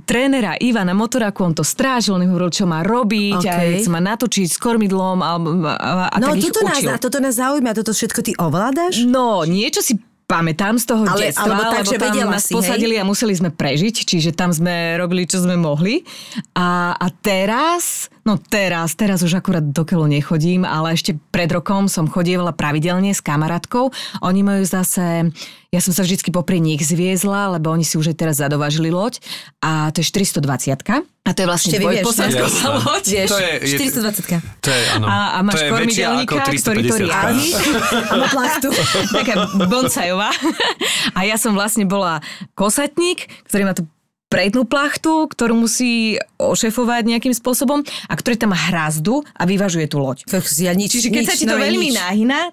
[0.05, 3.79] trénera Ivana Motoráku, on to strážil, on hovoril, čo má robiť, okay.
[3.79, 5.33] a sa má natočiť s kormidlom a,
[5.77, 9.05] a, a no, tak toto nás, a toto nás zaujíma, toto všetko ty ovládaš?
[9.05, 9.97] No, niečo si
[10.29, 13.01] pamätám z toho ale, detstva, alebo tak, lebo že tam nás si, posadili hej?
[13.01, 16.05] a museli sme prežiť, čiže tam sme robili, čo sme mohli.
[16.53, 21.89] A, a teraz, no teraz, teraz už akurát do keľu nechodím, ale ešte pred rokom
[21.89, 23.89] som chodievala pravidelne s kamarátkou.
[24.21, 25.33] Oni majú zase,
[25.73, 29.25] ja som sa vždycky popri nich zviezla, lebo oni si už aj teraz zadovažili loď
[29.65, 33.05] a to je 420 a to je vlastne dvojposádková loď.
[33.05, 35.05] Vieš, to je, je, 420 To je, áno.
[35.09, 37.49] A, a máš kormidelníka, ktorý to riadi.
[38.11, 38.73] A má plachtu.
[39.13, 39.35] Taká
[39.69, 40.33] bonsajová.
[41.17, 42.25] A ja som vlastne bola
[42.57, 43.85] kosatník, ktorý má tu
[44.29, 49.99] prednú plachtu, ktorú musí ošefovať nejakým spôsobom a ktorý tam má hrazdu a vyvažuje tú
[50.01, 50.29] loď.
[50.61, 51.97] Ja nič, Čiže keď nič, sa ti to no veľmi nič.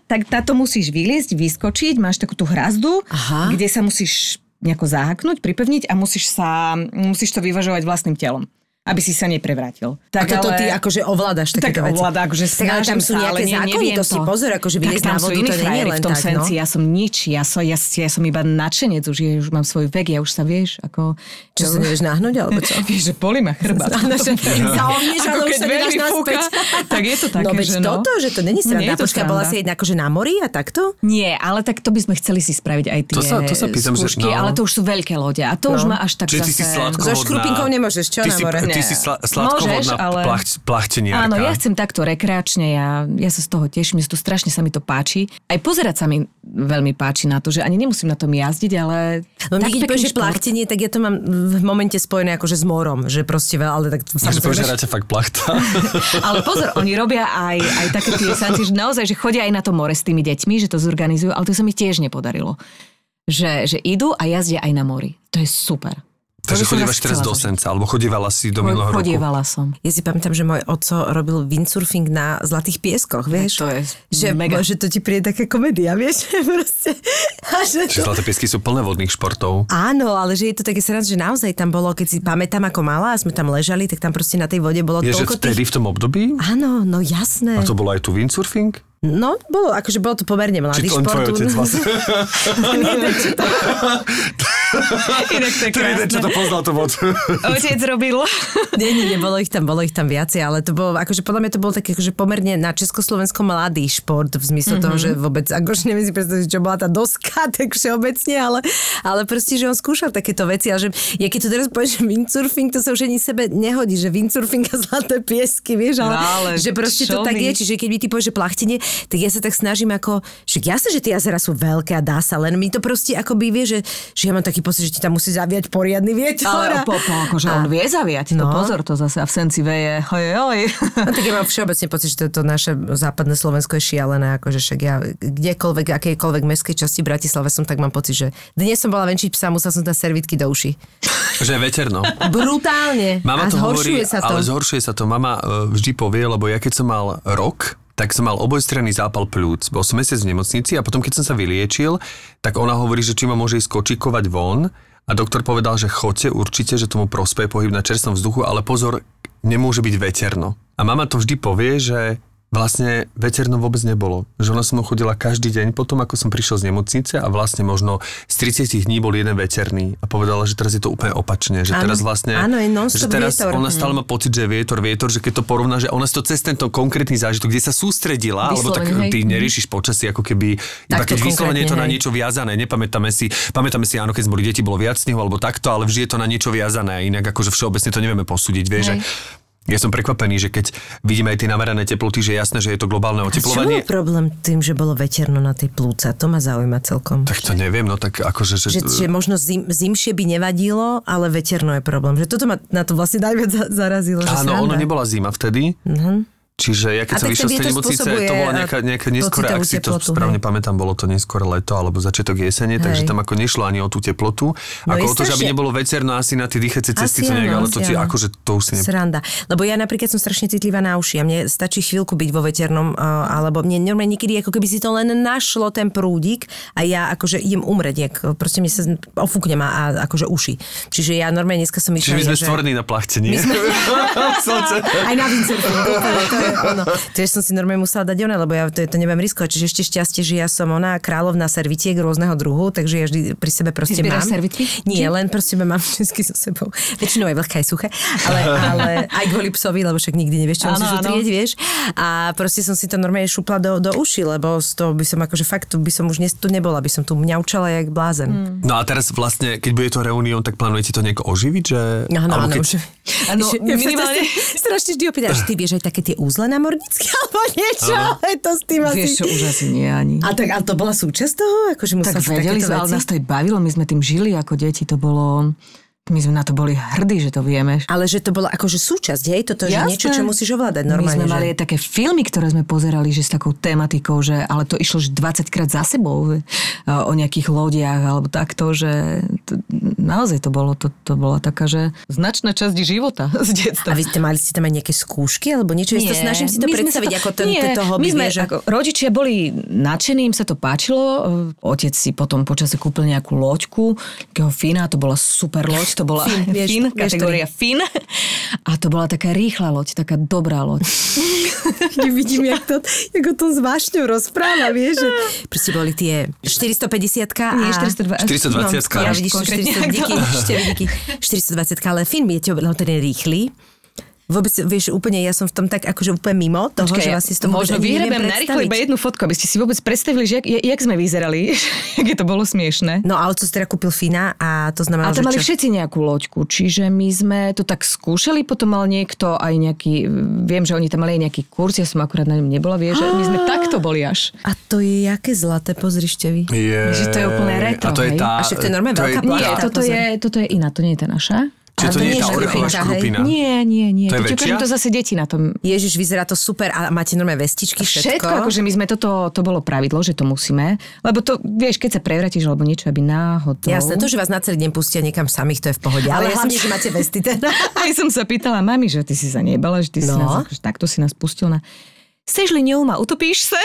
[0.07, 3.51] tak táto musíš vyliesť, vyskočiť, máš takú tú hrazdu, Aha.
[3.51, 8.47] kde sa musíš nejako zahaknúť, pripevniť a musíš, sa, musíš to vyvažovať vlastným telom
[8.86, 9.97] aby si sa neprevrátil.
[10.13, 10.61] Tak, a toto ale...
[10.61, 11.97] ty akože ovládaš takéto tak veci.
[11.97, 15.17] ovláda, akože tak ale tam sú nejaké nie, zákony, to si pozor, akože vyliezť na
[15.17, 16.59] vodu, to nie je len v tom tak, senci, no.
[16.61, 19.89] ja som nič, ja som, ja, ja som iba nadšenec, už, je, už mám svoj
[19.89, 21.17] vek, ja už sa vieš, ako...
[21.57, 22.77] Čo sa nevieš nahnúť, alebo čo?
[22.89, 23.89] vieš, že bolí ma chrbát.
[25.45, 26.45] Už sa nedáš naspäť.
[26.89, 28.01] Tak je to také, no, že no.
[28.01, 28.97] toto, že to není sranda.
[28.97, 30.97] Počka, bola si jedna akože na mori a takto?
[31.01, 33.67] Nie, ale tak to by sme chceli si spraviť aj tie to sa, to sa
[33.69, 34.36] pýtam, skúšky, že, no.
[34.36, 36.63] ale to už sú veľké lode a to už ma až tak Čiže ty si
[36.65, 37.15] sladkovodná.
[37.15, 38.74] So škrupinkou nemôžeš, čo na more?
[38.76, 39.95] Ty si sladkovodná
[40.67, 41.32] plachteniarka.
[41.32, 44.69] Áno, ja chcem takto rekreačne, ja, ja sa z toho teším, to strašne sa mi
[44.69, 45.32] to páči.
[45.47, 49.23] Aj pozerať sa mi veľmi páči na to, že ani nemusím na tom jazdiť, ale...
[49.49, 53.07] No keď povieš, že plachtenie, tak ja to mám v momente spojené akože s morom,
[53.07, 54.30] že proste veľa, ale tak samozrejme...
[54.30, 55.57] Takže požeráte fakt plachta.
[56.28, 59.61] ale pozor, oni robia aj, aj také tie sanci, že naozaj, že chodia aj na
[59.65, 62.59] to more s tými deťmi, že to zorganizujú, ale to sa mi tiež nepodarilo.
[63.26, 65.17] Že, že idú a jazdia aj na mori.
[65.34, 66.04] To je super.
[66.45, 69.01] Takže chodívaš teraz do Senca, alebo chodievala si do minulého roku?
[69.01, 69.73] Chodievala som.
[69.81, 73.61] Ja si pamätám, že môj oco robil windsurfing na Zlatých pieskoch, vieš?
[73.61, 73.81] To je
[74.13, 74.61] že, mega.
[74.61, 76.29] Že to ti príde také komédia, vieš?
[76.47, 76.97] Proste.
[77.49, 78.07] A že Čiže to...
[78.13, 79.67] Zlaté piesky sú plné vodných športov.
[79.73, 82.81] Áno, ale že je to také sranda, že naozaj tam bolo, keď si pamätám ako
[82.85, 85.41] malá a sme tam ležali, tak tam proste na tej vode bolo Je, že toľko
[85.41, 85.69] vtedy tých...
[85.69, 86.23] v tom období?
[86.37, 87.57] Áno, no jasné.
[87.57, 88.77] A to bolo aj tu windsurfing?
[89.05, 91.13] No, bolo, akože bolo to pomerne mladý Či to šport.
[91.13, 91.81] tvoj otec vlastne?
[92.81, 93.45] Inak to
[94.76, 96.86] je To je jeden, čo to poznal, to bol...
[97.55, 98.17] Otec robil.
[98.76, 101.41] Nie, nie, nie, bolo ich tam, bolo ich tam viacej, ale to bolo, akože podľa
[101.47, 104.84] mňa to bol taký akože pomerne na Československo mladý šport, v zmysle mm-hmm.
[104.84, 108.59] toho, že vôbec, akože neviem si predstaviť, čo bola tá doska, tak všeobecne, ale,
[109.01, 111.99] ale proste, že on skúšal takéto veci a že ja keď to teraz poviem, že
[112.03, 116.19] windsurfing, to sa už ani sebe nehodí, že windsurfing a zlaté piesky, vieš, ale, No,
[116.19, 117.43] ale že proste to čo tak my?
[117.49, 120.57] je, čiže keď mi ty povieš, že plachtenie, tak ja sa tak snažím ako, že
[120.63, 123.65] jasne, že tie jazera sú veľké a dá sa, len mi to proste akoby vie,
[123.65, 123.80] že,
[124.17, 126.49] že ja mám taký pocit, že ti tam musí zaviať poriadny vietor.
[126.49, 128.34] Ale a- po, po, akože on vie zaviať.
[128.34, 128.49] No.
[128.49, 130.01] To pozor, to zase a v senci veje.
[130.09, 130.59] Hoj, hoj.
[130.97, 134.57] No, tak ja mám všeobecne pocit, že to, to naše západné Slovensko je šialené, akože
[134.57, 139.05] však ja kdekoľvek, akejkoľvek mestskej časti Bratislave som, tak mám pocit, že dnes som bola
[139.05, 140.74] venčiť psa, musela som dať servitky do uši.
[141.45, 141.99] Že je veterno.
[142.32, 143.20] Brutálne.
[143.22, 144.34] Mama a to zhoršuje hovorí, sa to.
[144.34, 145.03] ale zhoršuje sa to.
[145.03, 145.41] Mama e,
[145.76, 149.71] vždy povie, lebo ja keď som mal rok, tak som mal obojstranný zápal plúc.
[149.71, 151.97] Bol som mesiac v nemocnici a potom, keď som sa vyliečil,
[152.43, 154.67] tak ona hovorí, že či ma môže ísť kočikovať von
[155.07, 159.01] a doktor povedal, že chodte určite, že tomu prospeje pohyb na čerstvom vzduchu, ale pozor,
[159.45, 160.59] nemôže byť veterno.
[160.75, 162.19] A mama to vždy povie, že
[162.55, 164.23] vlastne veterno vôbec nebolo.
[164.39, 167.67] Že ona so mnou chodila každý deň potom, ako som prišiel z nemocnice a vlastne
[167.67, 167.99] možno
[168.31, 169.99] z 30 dní bol jeden veterný.
[169.99, 171.67] A povedala, že teraz je to úplne opačne.
[171.67, 172.39] Že teraz vlastne...
[172.39, 173.59] áno, je že teraz vietor.
[173.59, 176.15] ona stále má pocit, že je vietor, vietor, že keď to porovná, že ona si
[176.15, 179.11] to cez tento konkrétny zážitok, kde sa sústredila, lebo tak hej.
[179.11, 180.55] ty neriešiš počasie, ako keby,
[180.87, 182.55] iba keď vyslovene je to na niečo viazané.
[182.55, 185.83] Nepamätáme si, pamätáme si, áno, keď sme boli deti, bolo viac snehu alebo takto, ale
[185.83, 187.03] vždy je to na niečo viazané.
[187.09, 188.95] Inak akože všeobecne to nevieme posúdiť, vieš, že
[189.66, 190.70] ja som prekvapený, že keď
[191.01, 193.57] vidíme aj tie namerané teploty, že je jasné, že je to globálne A čo bol
[193.57, 193.82] oteplovanie.
[193.82, 196.11] problém tým, že bolo veterno na tej plúca?
[196.11, 197.24] To ma zaujíma celkom.
[197.24, 198.55] Tak to neviem, no tak akože...
[198.55, 202.13] Že, Že, že možno zim, zimšie by nevadilo, ale veterno je problém.
[202.16, 204.22] Že toto ma na to vlastne najviac za- zarazilo.
[204.22, 205.74] Áno, ono nebola zima vtedy.
[206.55, 209.67] Čiže ja keď A som vyšiel z tej nemocnice, to bola nejaká, nejaká neskore, ak
[209.67, 210.47] si to teplotu, správne hej.
[210.47, 213.11] pamätám, bolo to neskore leto alebo začiatok jesene, takže Hej.
[213.11, 214.55] tam ako nešlo ani o tú teplotu.
[214.87, 217.35] No ako o to, že aby nebolo vecerno asi na tie dýchacie cesty, Asi to
[217.35, 218.87] nejak, ale to ti, akože to už si ne...
[218.87, 219.19] Sranda.
[219.51, 222.95] Lebo ja napríklad som strašne citlivá na uši a mne stačí chvíľku byť vo veternom,
[223.03, 227.35] alebo mne normálne niekedy ako keby si to len našlo ten prúdik a ja akože
[227.35, 230.55] idem umrieť, jak, proste mi sa z- ofúkne ma a akože uši.
[230.87, 232.45] Čiže ja normálne dneska som Čiže myslela, my sme že...
[232.47, 233.35] stvorení na plachtenie.
[234.45, 234.77] Slnce.
[234.87, 235.25] Aj na
[236.45, 236.83] je ono.
[237.11, 239.49] Tiež som si normálne musela dať ona, lebo ja to, to neviem riskovať.
[239.51, 243.51] Čiže ešte šťastie, že ja som ona kráľovná servitiek rôzneho druhu, takže ja vždy pri
[243.51, 244.33] sebe proste zbieraš mám.
[244.37, 244.63] servitky?
[244.83, 246.69] Nie, len proste mám všetky so sebou.
[246.97, 247.87] Väčšinou aj vlhké, aj suché,
[248.23, 250.99] ale, ale aj kvôli psovi, lebo však nikdy nevieš, čo Áno, musíš áno.
[251.01, 251.51] utrieť, vieš.
[251.93, 255.19] A proste som si to normálne šupla do, do uši, lebo z toho by som
[255.19, 258.61] akože fakt, tu by som už dnes tu nebola, by som tu mňaučala jak blázen.
[258.61, 261.79] No a teraz vlastne, keď bude to reunión, tak plánujete to nejako oživiť, že...
[262.11, 262.61] Áno, alebo áno, keď...
[262.61, 262.71] už.
[263.27, 264.23] Áno, Ešte- ja sa minimálne-
[264.57, 267.95] strašne- vždy opýtaš, ty vieš aj také tie úzle na mordicky alebo niečo,
[268.27, 269.07] je to s tým asi.
[269.07, 270.19] Vieš čo, už asi nie ani.
[270.19, 271.55] A tak, ale to bola súčasť toho?
[271.71, 274.83] Akože Tak vedeli sme, ale nás to aj bavilo, my sme tým žili ako deti,
[274.83, 275.55] to bolo...
[276.05, 277.81] My sme na to boli hrdí, že to vieme.
[277.89, 279.41] Ale že to bola akože súčasť, hej?
[279.41, 279.89] Toto, Jasné.
[279.89, 281.17] niečo, čo musíš ovládať My normálne.
[281.17, 281.57] sme mali že...
[281.57, 285.09] aj také filmy, ktoré sme pozerali, že s takou tematikou, že ale to išlo že
[285.17, 286.45] 20 krát za sebou že,
[286.85, 289.57] o nejakých lodiach alebo takto, že to,
[289.97, 293.89] naozaj to bolo, to, to bola taká, že značná časť života z detstva.
[293.89, 295.97] A vy ste mali ste tam aj nejaké skúšky alebo niečo?
[295.97, 298.23] To snažím si to my sme predstaviť, sa ako ten, nie, tento hobby, my sme,
[298.29, 301.01] vieš, ako, rodičia boli nadšení, im sa to páčilo.
[301.65, 303.97] Otec si potom počase kúpil nejakú loďku,
[304.29, 307.79] takého Fina, to bola super loď, to bola Fin, vieš, Fin, vieš, kategória Fin.
[308.65, 310.83] A to bola taká rýchla loď, taká dobrá loď.
[312.15, 312.73] Vidím, jak, to,
[313.15, 315.09] jak o tom s vášňou rozpráva, vieš, že
[315.49, 317.47] proste boli tie 450 a...
[317.55, 318.27] Nie, 420.
[318.27, 320.85] 420 No, ja Až vidíš, konkrétne, 400, jak to- díky, ešte díky,
[321.19, 323.41] 420, ale film je lebo ten je rýchly.
[324.26, 327.41] Vôbec, vieš, úplne, ja som v tom tak akože úplne mimo toho, že vlastne si
[327.41, 330.80] to možno vyhrebem narýchlo iba jednu fotku, aby ste si vôbec predstavili, že jak, jak
[330.82, 331.53] sme vyzerali,
[332.09, 333.05] je to bolo smiešne.
[333.05, 335.45] No a otec teda kúpil Fina a to znamená, A tam že mali čo?
[335.45, 340.09] všetci nejakú loďku, čiže my sme to tak skúšali, potom mal niekto aj nejaký,
[340.49, 343.05] viem, že oni tam mali aj nejaký kurz, ja som akurát na ňom nebola, vieš,
[343.05, 344.34] že my sme takto boli až.
[344.41, 346.49] A to je jaké zlaté, pozrište vy.
[346.49, 346.82] Je...
[346.97, 348.41] Že to je úplne retro, A to je tá...
[348.41, 351.05] A však to je normálne to veľká Nie, je, toto je iná, to nie je
[351.05, 351.53] tá naša.
[351.76, 353.17] Čiže Ale to to nie nie je tá orechová škrupina.
[353.21, 354.07] Nie, nie, nie.
[354.07, 354.55] To je čo väčšia?
[354.55, 355.51] to zase deti na tom.
[355.59, 358.23] Ježiš, vyzerá to super a máte normálne vestičky, všetko.
[358.23, 361.89] Všetko, akože my sme toto, to bolo pravidlo, že to musíme, lebo to, vieš, keď
[361.89, 363.67] sa prevratíš alebo niečo, aby náhodou.
[363.67, 366.07] Jasné, to, že vás na celý deň pustia niekam samých, to je v pohode.
[366.07, 367.51] Ale, Ale ja hlavne, som- že máte vesty teda.
[367.84, 370.17] Aj som sa pýtala mami, že ty si sa nebala, že ty si No.
[370.17, 371.59] nás, že takto si nás pustil na...
[372.26, 373.61] Chceš li ňou ma utopíš sa?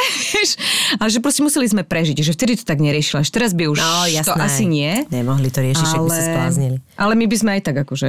[1.00, 3.20] Ale že proste museli sme prežiť, že vtedy to tak neriešila.
[3.20, 4.36] Že teraz by už No, to jasné.
[4.38, 4.92] asi nie.
[5.08, 6.76] Nemohli to riešiť, však by sa spláznili.
[6.94, 8.08] ale my by sme aj tak akože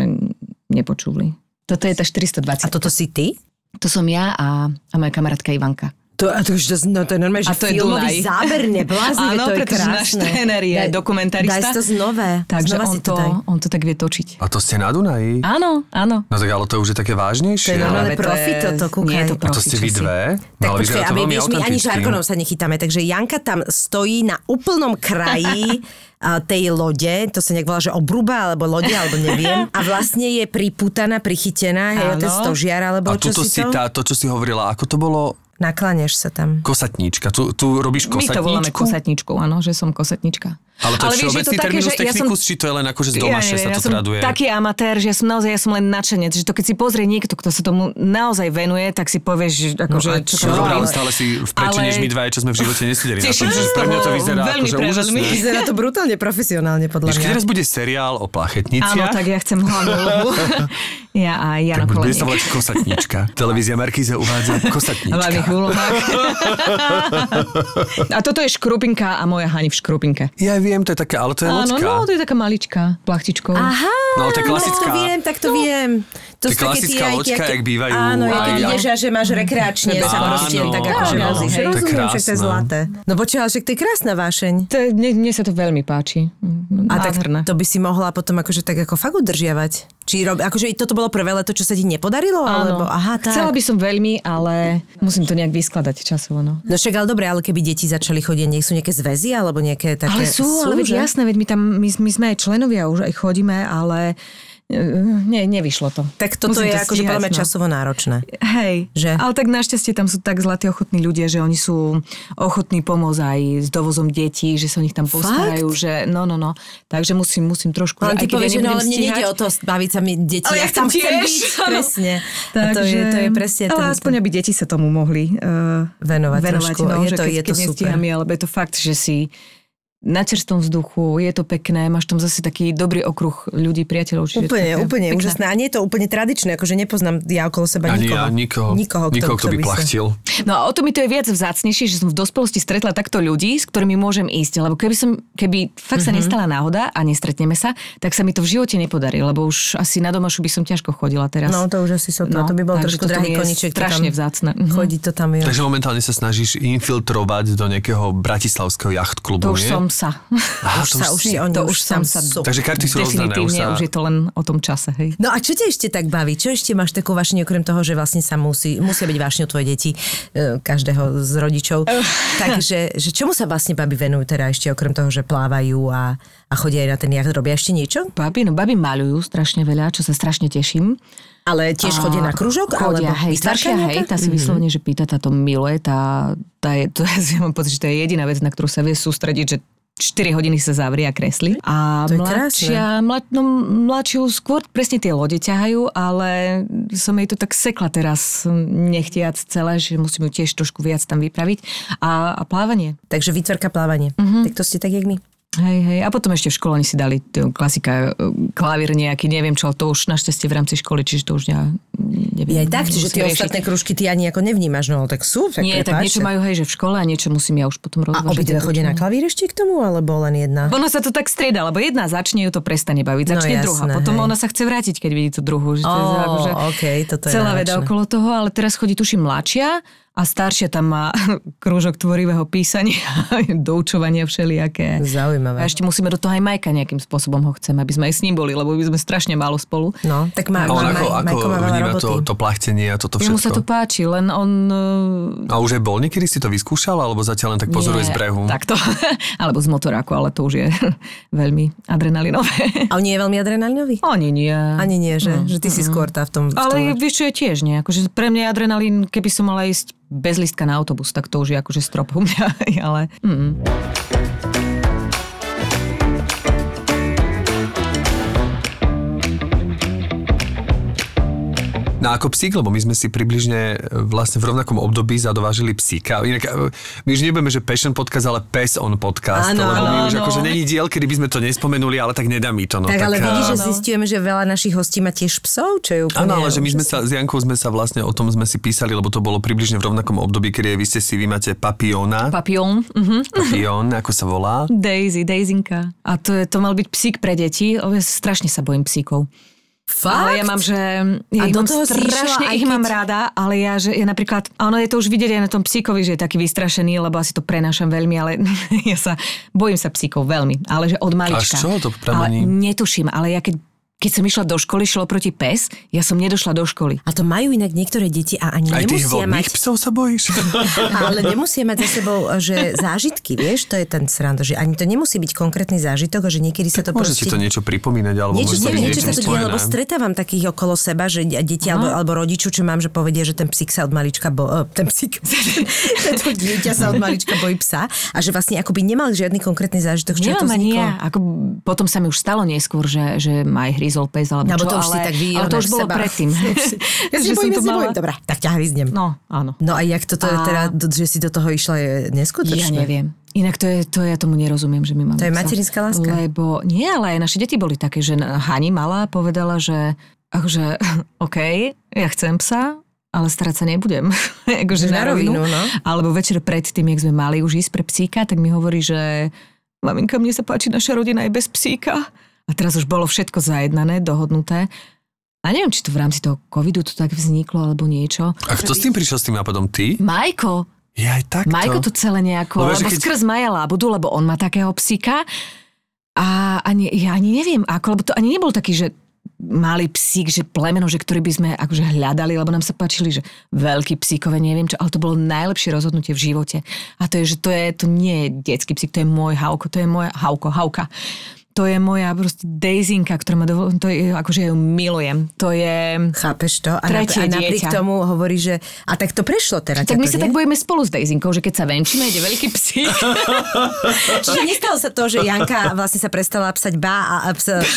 [0.69, 1.31] nepočuli.
[1.63, 2.43] Toto je tá 420.
[2.61, 3.39] A toto si ty?
[3.79, 5.95] To som ja a, a moja kamarátka Ivanka.
[6.21, 8.21] To, a to, už to, no, to je normálne, A že to je filmový Dunaj.
[8.21, 9.97] záber neblázni, Áno, to je pretože krásne.
[9.97, 11.49] náš tréner je Daj- dokumentarista.
[11.51, 12.29] Daj si to znova.
[12.45, 13.31] Takže znova on si to, to, daj.
[13.43, 14.27] on to tak vie točiť.
[14.37, 15.41] A to ste na Dunaji?
[15.41, 16.15] Áno, áno.
[16.23, 17.65] No tak ale to už je také vážnejšie.
[17.65, 19.09] To je normálne Ale to profi toto, kúkaj.
[19.09, 19.97] Nie je to A to profi, ste vy si.
[19.97, 20.19] dve?
[20.37, 21.87] Tak ale počkaj, a to veľmi vieš, my ani autenticky.
[21.89, 25.81] žarkonom sa nechytáme, takže Janka tam stojí na úplnom kraji
[26.21, 29.65] a, tej lode, to sa nejak volá, že obruba, alebo lode, alebo neviem.
[29.67, 32.37] A vlastne je priputaná, prichytená, hej, o ten Áno.
[32.39, 33.73] stožiar, alebo A čo si si to?
[33.73, 35.21] tá, to, čo si hovorila, ako to bolo?
[35.61, 36.65] Nakláňaš sa tam.
[36.65, 37.29] Kosatníčka.
[37.29, 38.81] Tu, tu robíš My to voláme kosatníčku?
[38.81, 40.57] kosatničkou, áno, že som kosatnička.
[40.81, 43.09] Ale to je vieš, všeobecný terminus že ja som- technicus, či to je len akože
[43.13, 44.19] z domaše sa ja to som traduje?
[44.21, 47.05] taký amatér, že ja som naozaj, ja som len nadšenec, že to keď si pozrie
[47.05, 50.09] niekto, kto sa tomu naozaj venuje, tak si povieš, že akože...
[50.09, 50.47] a čo čo?
[50.49, 53.29] No ale stále si v Ale- než my dvaja, čo sme v živote nesedeli na
[53.29, 55.19] tom, sa že pre mňa to vyzerá veľmi akože veľmi.
[55.21, 57.21] Vyzerá to brutálne profesionálne, podľa mňa.
[57.21, 60.29] keď raz bude seriál o Áno, plachetniciach, tak ja chcem hlavnú úlohu.
[61.25, 63.19] ja a Jano tak bude sa volať kosatníčka.
[63.35, 64.61] Televízia Markíza uvádza
[65.51, 65.93] úlohách.
[68.17, 70.23] a toto je škrupinka a moja Hani v škrupinke.
[70.39, 73.51] Ja viem, to je také, ale to je Áno, no, to je taká malička, plachtičkou.
[73.51, 74.79] Aha, No, to je klasická.
[74.79, 75.89] Tak to viem, tak to viem.
[76.41, 78.83] To je sú také klasická tie, aj loďka, jak bývajú Áno, ja keď aj- ideš
[78.89, 82.39] a že máš rekreačne sa Áno, proste tak akože áno, je Rozumiem, že to je
[82.41, 82.79] zlaté.
[83.05, 84.53] No ale však to je krásna vášeň.
[84.73, 86.33] To je, mne, mne sa to veľmi páči.
[86.89, 87.13] A tak
[87.45, 90.01] to by si mohla potom akože tak ako fakt udržiavať.
[90.01, 92.41] Či rob, akože toto bolo prvé leto, čo sa ti nepodarilo?
[92.41, 93.37] Alebo, aha, tak.
[93.37, 96.41] Chcela by som veľmi, ale musím to nejak vyskladať časovo.
[96.41, 96.57] No.
[96.65, 99.93] No však ale dobre, ale keby deti začali chodiť, nech sú nejaké zväzy alebo nejaké
[99.95, 100.25] také...
[100.25, 100.79] Ale sú, ale že?
[100.81, 104.17] veď jasné, veď my tam, my, my sme aj členovia, už aj chodíme, ale
[104.71, 106.01] e, ne, nevyšlo to.
[106.17, 107.39] Tak toto Musím je to akože podľa mňa no.
[107.43, 108.17] časovo náročné.
[108.39, 109.11] Hej, Že?
[109.19, 111.99] ale tak našťastie tam sú tak zlatí ochotní ľudia, že oni sú
[112.39, 116.39] ochotní pomôcť aj s dovozom detí, že sa o nich tam postarajú, že no, no,
[116.39, 116.55] no.
[116.87, 118.01] Takže musím, musím trošku...
[118.07, 120.47] Ale ty ja povieš, že no, mne nejde o to baviť sa mi deti.
[120.47, 122.13] Ale ja tam chcem chcem tiež, byť, presne.
[122.55, 125.89] A to je, to je presne ale ten, aspoň, aby deti sa tomu mohli uh,
[125.99, 126.81] Venovať venovať trošku.
[126.87, 127.67] no, Je to- je to super.
[127.67, 129.17] nestíham je, lebo je to fakt, že si
[130.03, 134.25] na čerstvom vzduchu, je to pekné, máš tam zase taký dobrý okruh ľudí, priateľov.
[134.25, 135.19] Čiže Úplne, také úplne pekné.
[135.19, 135.43] úžasné.
[135.43, 138.17] A nie je to úplne tradičné, akože nepoznám ja okolo seba Ani nikoho.
[138.17, 140.05] ja, nikoho, Nikoho, kto, nikoho, kto by sa- plachtil.
[140.41, 143.19] No a o to mi to je viac vzácnejšie, že som v dospelosti stretla takto
[143.19, 144.57] ľudí, s ktorými môžem ísť.
[144.59, 148.41] Lebo keby, som, keby fakt sa nestala náhoda a nestretneme sa, tak sa mi to
[148.41, 151.51] v živote nepodarí, lebo už asi na domašu by som ťažko chodila teraz.
[151.51, 153.69] No to už asi sotva, No, to by bol trošku drahý koniček.
[153.69, 154.49] strašne tam, vzácne.
[154.55, 154.71] Mhm.
[154.71, 155.43] Chodí to tam, jo.
[155.43, 159.69] Takže momentálne sa snažíš infiltrovať do nejakého bratislavského jachtklubu, To už nie?
[159.69, 160.23] som sa.
[160.63, 161.35] Á, už to sa, už si.
[161.35, 162.23] to už tam sa...
[162.23, 162.41] sú.
[162.41, 163.73] Takže karty sú rozdané, už Definitívne, sa...
[163.75, 165.19] už je to len o tom čase, hej.
[165.19, 166.39] No a čo ťa ešte tak baví?
[166.39, 169.65] Čo ešte máš takú vášeň, okrem toho, že vlastne sa musí, musia byť vášňou tvoje
[169.67, 169.91] deti,
[170.31, 171.79] e, každého z rodičov.
[172.39, 176.15] Takže že čomu sa vlastne babi venujú teda ešte okrem toho, že plávajú a,
[176.47, 178.07] a chodia aj na ten jacht, robia ešte niečo?
[178.15, 180.95] Babi, no babi maľujú strašne veľa, čo sa strašne teším.
[181.41, 182.77] Ale tiež chodia na kružok?
[182.77, 183.97] Chodia, alebo hej, staršia, nejaká?
[183.97, 186.31] hej, tá si vyslovene, že pýta, tá to miluje, tá,
[186.61, 188.93] tá je, to, ja mám pocit, že to je jediná vec, na ktorú sa vie
[188.93, 189.57] sústrediť, že
[189.99, 191.61] 4 hodiny sa zavrie a kreslí.
[191.61, 193.43] A To je mladšia, mlad, no,
[193.85, 196.63] mladšiu skôr presne tie lode ťahajú, ale
[196.95, 201.21] som jej to tak sekla teraz nechtiac celé, že musím ju tiež trošku viac tam
[201.21, 201.61] vypraviť.
[202.01, 202.97] A, a plávanie.
[203.13, 204.15] Takže výtvarka, plávanie.
[204.17, 204.49] Mhm.
[204.49, 205.21] Tak to ste tak, jak my.
[205.51, 205.99] Hej, hej.
[205.99, 208.23] A potom ešte v škole oni si dali to klasika, e,
[208.55, 211.67] klavír nejaký, neviem čo, to už našťastie v rámci školy, čiže to už ja
[211.99, 212.55] neviem.
[212.55, 215.59] Je aj tak, čiže tie ostatné kružky ty ani ako nevnímaš, no tak sú, tak
[215.59, 216.03] Nie, tak prepáč.
[216.07, 218.31] niečo majú, hej, že v škole a niečo musím ja už potom A rozvážať.
[218.31, 220.71] obidve chodia na klavír ešte k tomu, alebo len jedna?
[220.71, 223.65] Ono sa to tak strieda, lebo jedna začne, ju to prestane baviť, No začne jasné,
[223.67, 223.85] druhá.
[223.91, 224.23] Potom hej.
[224.23, 225.75] ona sa chce vrátiť, keď vidí tú druhú.
[225.75, 227.83] Že to je akože okej, toto je celá veda náročné.
[227.83, 231.15] okolo toho, ale teraz chodí tuším mladšia a staršia tam má
[231.63, 232.99] krúžok tvorivého písania,
[233.67, 234.99] doučovania všelijaké.
[235.07, 235.63] Zaujímavé.
[235.63, 238.21] A ešte musíme do toho aj Majka nejakým spôsobom ho chceme, aby sme aj s
[238.27, 239.95] ním boli, lebo by sme strašne málo spolu.
[240.03, 242.03] No, tak má, A on má, ako, má, ako Majko má veľa vníma roboty.
[242.03, 243.57] to, to plachtenie a toto Jemu sa všetko?
[243.57, 244.49] to páči, len on...
[245.47, 248.51] A už aj bol niekedy si to vyskúšal, alebo zatiaľ len tak pozoruje z brehu?
[248.51, 248.75] Takto.
[249.41, 250.67] Alebo z motoráku, ale to už je
[251.31, 252.87] veľmi adrenalinové.
[252.91, 253.95] A on nie je veľmi adrenalinový?
[254.03, 254.51] Oni nie.
[254.51, 256.43] Ani nie, že, že ty si skôr tá v tom...
[256.51, 256.61] V tom...
[256.61, 257.79] Ale vieš čo je tiež nie.
[257.79, 261.39] Akože pre mňa je adrenalín, keby som mala ísť bez listka na autobus, tak to
[261.39, 262.45] už je akože strop u mňa.
[262.85, 263.63] Ale mm.
[272.01, 276.25] No ako psík, lebo my sme si približne e, vlastne v rovnakom období zadovážili psíka.
[276.25, 276.73] Inak, e,
[277.05, 279.53] my už nebudeme, že Passion podcast, ale Pes on podcast.
[279.53, 280.25] Áno, lebo my už áno.
[280.25, 282.81] akože není diel, kedy by sme to nespomenuli, ale tak nedá mi to.
[282.81, 285.91] No, tak, ale e, vidíš, že zistujeme, že veľa našich hostí má tiež psov, čo
[285.93, 286.25] je úplne...
[286.25, 288.57] Áno, ale že my sme sa, s Jankou sme sa vlastne o tom sme si
[288.57, 292.33] písali, lebo to bolo približne v rovnakom období, kedy vy ste si, vy máte papiona.
[292.33, 292.81] Papion.
[292.97, 293.29] Mhm.
[293.29, 294.65] Papion, ako sa volá.
[294.73, 295.93] Daisy, Daisinka.
[296.01, 297.77] A to, je, to mal byť psík pre deti.
[297.77, 299.29] O, Ja strašne sa bojím psíkov.
[299.91, 300.15] Fakt?
[300.17, 300.77] Ale ja mám, že
[301.27, 303.91] ja A ich do mám toho išla, strašne ich mám keď- rada, ale ja, že
[303.91, 306.97] ja napríklad, ono je to už vidieť aj na tom psíkovi, že je taký vystrašený,
[306.97, 308.31] lebo asi to prenášam veľmi, ale
[308.87, 309.19] ja sa,
[309.51, 311.53] bojím sa psíkov veľmi, ale že od malička.
[311.53, 312.47] z čoho to Ale pramení?
[312.47, 313.59] netuším, ale ja keď
[314.01, 316.97] keď som išla do školy, šlo proti pes, ja som nedošla do školy.
[317.05, 319.53] A to majú inak niektoré deti a ani Aj nemusia mať...
[319.53, 320.33] psov sa bojíš?
[321.05, 324.89] Ale nemusia mať za sebou, že zážitky, vieš, to je ten sranda, že ani to
[324.89, 327.29] nemusí byť konkrétny zážitok, že niekedy sa to Môže proste...
[327.29, 330.49] ti to niečo pripomínať, alebo Niečo, to neviem, niečo sa to deje, lebo stretávam takých
[330.49, 333.69] okolo seba, že de- deti alebo, alebo rodičov, čo mám, že povedia, že ten psík
[333.69, 335.21] sa od malička bo, eh, ten psík,
[336.25, 340.17] to dieťa sa od malička bojí psa a že vlastne akoby nemal žiadny konkrétny zážitok,
[340.17, 340.81] čo to Nemám ani vzniklo.
[340.81, 340.89] ja.
[341.05, 341.17] Ako,
[341.61, 344.71] potom sa mi už stalo neskôr, že, že ma aj hryzol pes, alebo, Alebo čo,
[344.71, 345.95] to už ale, si tak ale to už bolo seba.
[345.99, 346.29] predtým.
[347.13, 347.91] Ja si nebojím, ja mala-.
[347.91, 348.87] Dobre, tak ťa hryznem.
[348.87, 349.51] No, áno.
[349.59, 352.71] No a jak toto je A- teda, do- že si do toho išla, je neskutočné.
[352.71, 353.11] Ja neviem.
[353.31, 356.07] Inak to, je, to ja tomu nerozumiem, že my máme To je materinská láska.
[356.07, 359.99] Lebo, nie, ale aj naše deti boli také, že Hani malá povedala, že
[360.31, 360.79] akože,
[361.27, 361.37] OK,
[361.91, 362.79] ja chcem psa,
[363.11, 364.07] ale starať sa nebudem.
[364.47, 365.61] akože Na rovinu, no.
[365.83, 369.31] Alebo večer predtým, jak sme mali už ísť pre psíka, tak mi hovorí, že
[369.79, 372.07] maminka, mne sa páči naša rodina aj bez psíka.
[372.45, 374.69] A teraz už bolo všetko zajednané, dohodnuté.
[375.41, 378.37] A neviem, či to v rámci toho covidu to tak vzniklo, alebo niečo.
[378.45, 379.65] A kto s tým prišiel s tým nápadom?
[379.73, 379.97] Ty?
[379.97, 381.49] Majko, Je aj takto.
[381.49, 384.69] Majko to celé nejako, Lebo lebo, lebo keď- skrz Maja Lábudu, lebo on má takého
[384.77, 385.25] psíka
[386.13, 386.27] a
[386.61, 388.87] ani, ja ani neviem ako, lebo to ani nebol taký, že
[389.41, 393.25] malý psík, že plemeno, že ktorý by sme akože hľadali, lebo nám sa páčili, že
[393.49, 396.57] veľký psíkové, neviem čo, ale to bolo najlepšie rozhodnutie v živote.
[397.01, 399.65] A to je, že to je, to nie je detský psík, to je môj hauko,
[399.65, 400.85] to je moja hauko, hauka.
[401.51, 405.27] To je moja proste Dejzinka, ktorá ma dovol, to je, akože ja ju milujem.
[405.35, 405.99] To je...
[406.15, 406.71] Chápeš to?
[406.71, 407.75] A, Tretie a napriek dieťa.
[407.75, 408.63] tomu hovorí, že...
[408.87, 409.83] A tak to prešlo teda.
[409.83, 410.37] Tak my to, sa tak nie?
[410.39, 412.87] bojíme spolu s Dejzinkou, že keď sa venčíme, ide veľký psík.
[414.23, 417.59] Čiže nestalo sa to, že Janka vlastne sa prestala psať bá a, a psa...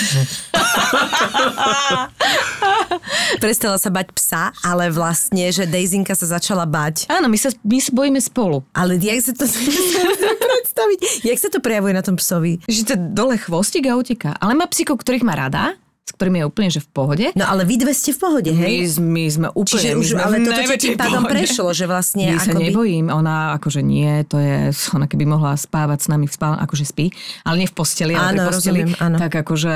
[3.43, 7.11] prestala sa bať psa, ale vlastne, že Dejzinka sa začala bať.
[7.11, 8.62] Áno, my sa, my sa bojíme spolu.
[8.70, 9.51] Ale jak sa to
[10.55, 10.99] predstaviť?
[11.27, 12.62] Jak sa to prejavuje na tom psovi?
[12.70, 14.31] Že to dole chvostík a uteká.
[14.37, 15.73] Ale má psíkov, ktorých má rada,
[16.05, 17.27] s ktorými je úplne že v pohode.
[17.33, 19.01] No ale vy dve ste v pohode, My, hej?
[19.01, 21.33] my sme úplne, Čiže my už, ale v toto ti tým pádom pohode.
[21.33, 22.65] prešlo, že vlastne Ja sa akoby...
[22.69, 26.85] nebojím, ona akože nie, to je, ona keby mohla spávať s nami v spál, akože
[26.85, 27.09] spí,
[27.41, 29.17] ale nie v posteli, ale Áno, pri posteli, rozumiem, áno.
[29.17, 29.75] tak akože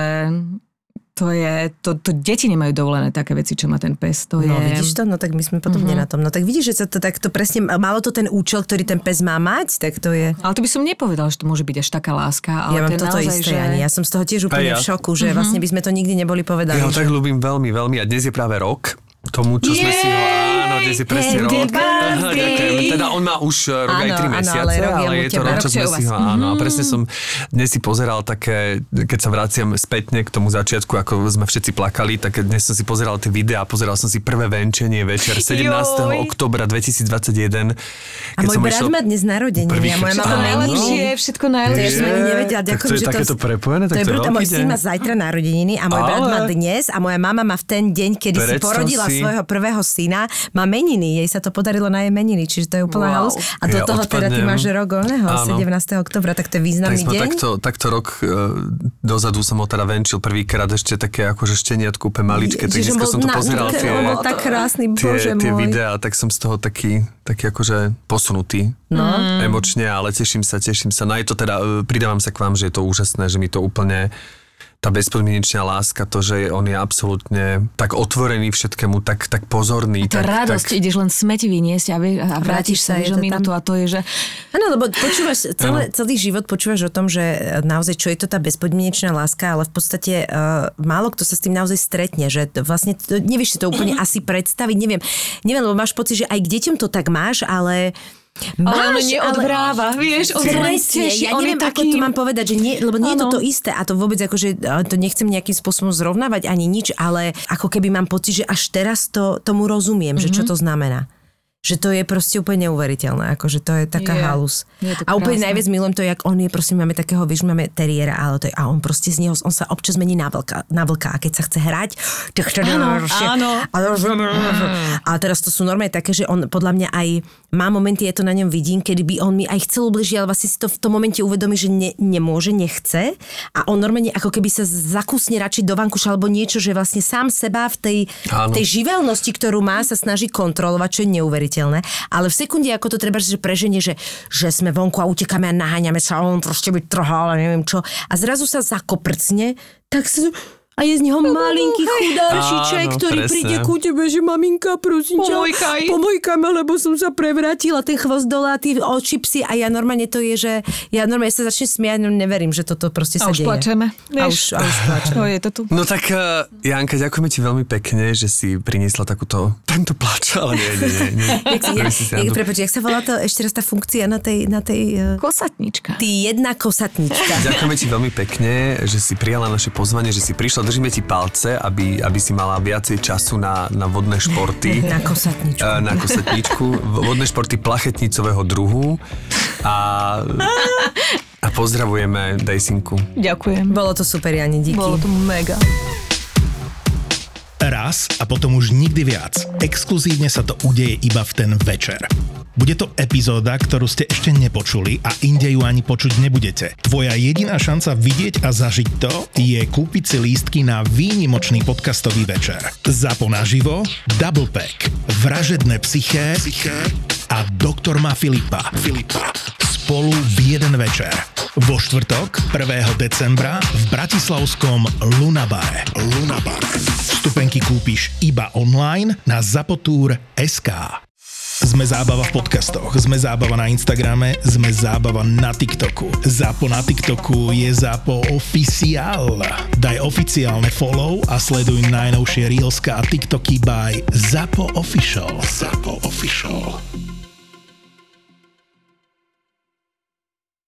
[1.18, 4.30] to je, to, to deti nemajú dovolené také veci, čo má ten pes.
[4.30, 5.02] To No je, vidíš to?
[5.02, 5.90] No tak my sme potom mm-hmm.
[5.90, 6.22] nie na tom.
[6.22, 9.18] No tak vidíš, že sa to takto presne, malo to ten účel, ktorý ten pes
[9.18, 10.38] má mať, tak to je...
[10.38, 12.70] Ale to by som nepovedala, že to môže byť až taká láska.
[12.70, 13.56] Ale Ja mám to je toto naozaj, isté, že...
[13.58, 13.76] Ani.
[13.82, 14.78] Ja som z toho tiež úplne ja.
[14.78, 16.78] v šoku, že vlastne by sme to nikdy neboli povedali.
[16.78, 18.94] Ja ho tak ľúbim veľmi, veľmi a dnes je práve rok
[19.30, 20.20] tomu, čo sme si ho...
[20.68, 21.50] Áno, dnes je presne rok.
[21.72, 22.72] Aha, ďakujem.
[22.92, 24.72] Teda on má už eh, rok aj Áno, 3 áno, mesiace, ale
[25.08, 26.14] ale je to rok, čo sme si ho...
[26.14, 27.00] Áno, a presne som
[27.52, 32.20] dnes si pozeral také, keď sa vraciam spätne k tomu začiatku, ako sme všetci plakali,
[32.20, 35.64] tak dnes som si pozeral tie videá, pozeral som si prvé venčenie večer 17.
[35.68, 36.16] Joj.
[36.24, 37.74] oktobra 2021.
[38.36, 39.92] A môj brat má dnes narodeniny.
[39.92, 41.84] A moja mama najlepšie, všetko najlepšie.
[41.84, 44.78] ja som ani nevedela, ďakujem, to je takéto prepojené, to je brutálne, môj syn má
[44.78, 48.38] zajtra narodeniny a môj brat má dnes a moja mama má v ten deň, kedy
[48.38, 49.17] si porodila si.
[49.20, 52.84] Svojho prvého syna, má meniny, jej sa to podarilo na jej meniny, čiže to je
[52.84, 53.16] úplná Wow.
[53.18, 53.34] halus.
[53.56, 54.46] A do Ja toho teda ty odpadnem.
[54.46, 55.46] máš rok oného, Áno.
[55.48, 55.64] 17.
[55.96, 57.20] oktobra, tak to je Tak významný sme deň.
[57.22, 58.26] takto, takto rok e,
[59.00, 63.18] dozadu som ho teda venčil prvýkrát ešte také akože šteniatku úplne maličké, tak dneska som
[63.18, 65.60] to na- pozeral tie, bol tak krásny, bože tie, tie môj.
[65.60, 66.92] videá, tak som z toho taký,
[67.22, 69.04] taký akože posunutý No.
[69.38, 71.04] emočne, ale teším sa, teším sa.
[71.04, 73.60] No aj to teda, pridávam sa k vám, že je to úžasné, že mi to
[73.60, 74.08] úplne
[74.78, 80.06] tá bezpodmienečná láska, to, že on je absolútne tak otvorený všetkému, tak, tak pozorný.
[80.06, 83.18] To tak, radosť, tak, ideš len smeti vyniesť a, vie- a vrátiš sa, tam.
[83.18, 84.00] minútu a to je, že
[84.54, 88.30] Áno, lebo počúvaš, celé, celý život počúvaš o tom, že e, naozaj čo je to
[88.30, 92.46] tá bezpodmienečná láska, ale v podstate uh, málo kto sa s tým naozaj stretne, že
[92.46, 95.02] to vlastne to, nevieš si to úplne asi predstaviť, neviem,
[95.42, 97.98] neviem, lebo máš pocit, že aj k deťom to tak máš, ale
[98.62, 101.88] Ale ono neodvráva, vieš, on Presne, ja neviem, je ako taký...
[101.94, 103.30] to mám povedať, že nie, lebo nie je Áno.
[103.30, 107.34] to to isté a to vôbec akože to nechcem nejakým spôsobom zrovnávať ani nič, ale
[107.50, 110.30] ako keby mám pocit, že až teraz to, tomu rozumiem, mm-hmm.
[110.30, 111.10] že čo to znamená.
[111.58, 114.22] Že to je proste úplne neuveriteľné, akože to je taká Je.
[114.22, 114.62] halus.
[114.78, 117.66] Je to a úplne najviac milujem to, jak on je, prosím, máme takého, vieš, máme
[117.74, 120.70] teriéra, ale to je, a on proste z neho, on sa občas mení na vlka,
[120.70, 121.90] na vlka a keď sa chce hrať,
[122.30, 123.50] tak to Áno, áno.
[123.74, 123.78] a,
[125.02, 127.08] a teraz to sú normálne také, že on podľa mňa aj
[127.50, 130.30] má momenty, ja to na ňom vidím, kedy by on mi aj chcel ubližiť, ale
[130.30, 133.18] vlastne si to v tom momente uvedomí, že ne, nemôže, nechce
[133.50, 137.34] a on normálne ako keby sa zakusne radšej do vankuša alebo niečo, že vlastne sám
[137.34, 137.98] seba v tej,
[138.30, 138.54] Áno.
[138.54, 141.47] tej živelnosti, ktorú má, sa snaží kontrolovať, čo je neuveriteľné.
[142.12, 143.96] Ale v sekunde, ako to treba, že preženie, že,
[144.28, 147.64] že sme vonku a utekáme a naháňame sa a on proste by trhal a neviem
[147.64, 147.80] čo.
[147.80, 149.56] A zrazu sa zakoprcne,
[149.88, 150.28] tak sa,
[150.78, 153.32] a je z neho malinký chudáčiček, Áno, ktorý presne.
[153.34, 155.80] príde ku tebe, že maminka, prosím ťa, Pomojkaj.
[155.90, 159.66] pomojkaj ma, lebo som sa prevrátila, ten chvost dole a tie oči psi a ja
[159.66, 160.52] normálne to je, že
[160.88, 163.48] ja normálne sa začnem smiať, no neverím, že toto proste A sa už deje.
[163.48, 163.90] plačeme.
[164.14, 165.14] A už, a už plačeme.
[165.14, 165.60] No, je to tu.
[165.68, 169.58] No tak, uh, Janka, ďakujeme ti veľmi pekne, že si priniesla takúto...
[169.64, 171.08] Tento plač, ale nie, nie, nie.
[171.18, 171.28] nie.
[171.78, 174.82] Jak, si, prepáč, jak sa volá to, ešte raz tá funkcia na tej, na tej
[174.94, 175.98] uh, Kosatnička.
[175.98, 177.34] ty jedna kosatnička.
[177.42, 178.52] Ďakujeme ti veľmi pekne,
[178.84, 180.67] že si prijala naše pozvanie, že si prišla.
[180.68, 184.84] Držíme ti palce, aby, aby si mala viacej času na, na vodné športy.
[184.92, 185.64] Na kosatničku.
[185.64, 186.64] Eh, na kosatničku.
[187.08, 189.00] Vodné športy plachetnicového druhu.
[189.64, 189.76] A,
[191.40, 193.00] a pozdravujeme Dejsinku.
[193.16, 193.72] Ďakujem.
[193.72, 194.76] Bolo to super, Jani, díky.
[194.76, 195.56] Bolo to mega.
[197.58, 199.34] Raz a potom už nikdy viac.
[199.58, 201.98] Exkluzívne sa to udeje iba v ten večer.
[202.58, 206.74] Bude to epizóda, ktorú ste ešte nepočuli a inde ju ani počuť nebudete.
[206.82, 212.58] Tvoja jediná šanca vidieť a zažiť to je kúpiť si lístky na výnimočný podcastový večer.
[212.82, 213.86] Zapo naživo,
[214.18, 214.90] Double Pack,
[215.22, 216.74] Vražedné psyché, psyché
[217.30, 218.62] a Doktor má Filipa.
[218.74, 219.34] Filipa.
[219.88, 221.08] Spolu v jeden večer.
[221.64, 223.00] Vo štvrtok 1.
[223.00, 224.84] decembra v bratislavskom
[225.16, 225.88] Lunabare.
[225.96, 226.76] Lunabare.
[227.08, 230.68] Vstupenky kúpiš iba online na zapotur.sk.
[231.64, 236.20] Sme zábava v podcastoch, sme zábava na Instagrame, sme zábava na TikToku.
[236.20, 239.40] Zápo na TikToku je Zápo oficiál.
[239.80, 245.32] Daj oficiálne follow a sleduj najnovšie Reelska a TikToky by Zapo Official.
[245.48, 246.76] Zapo Official.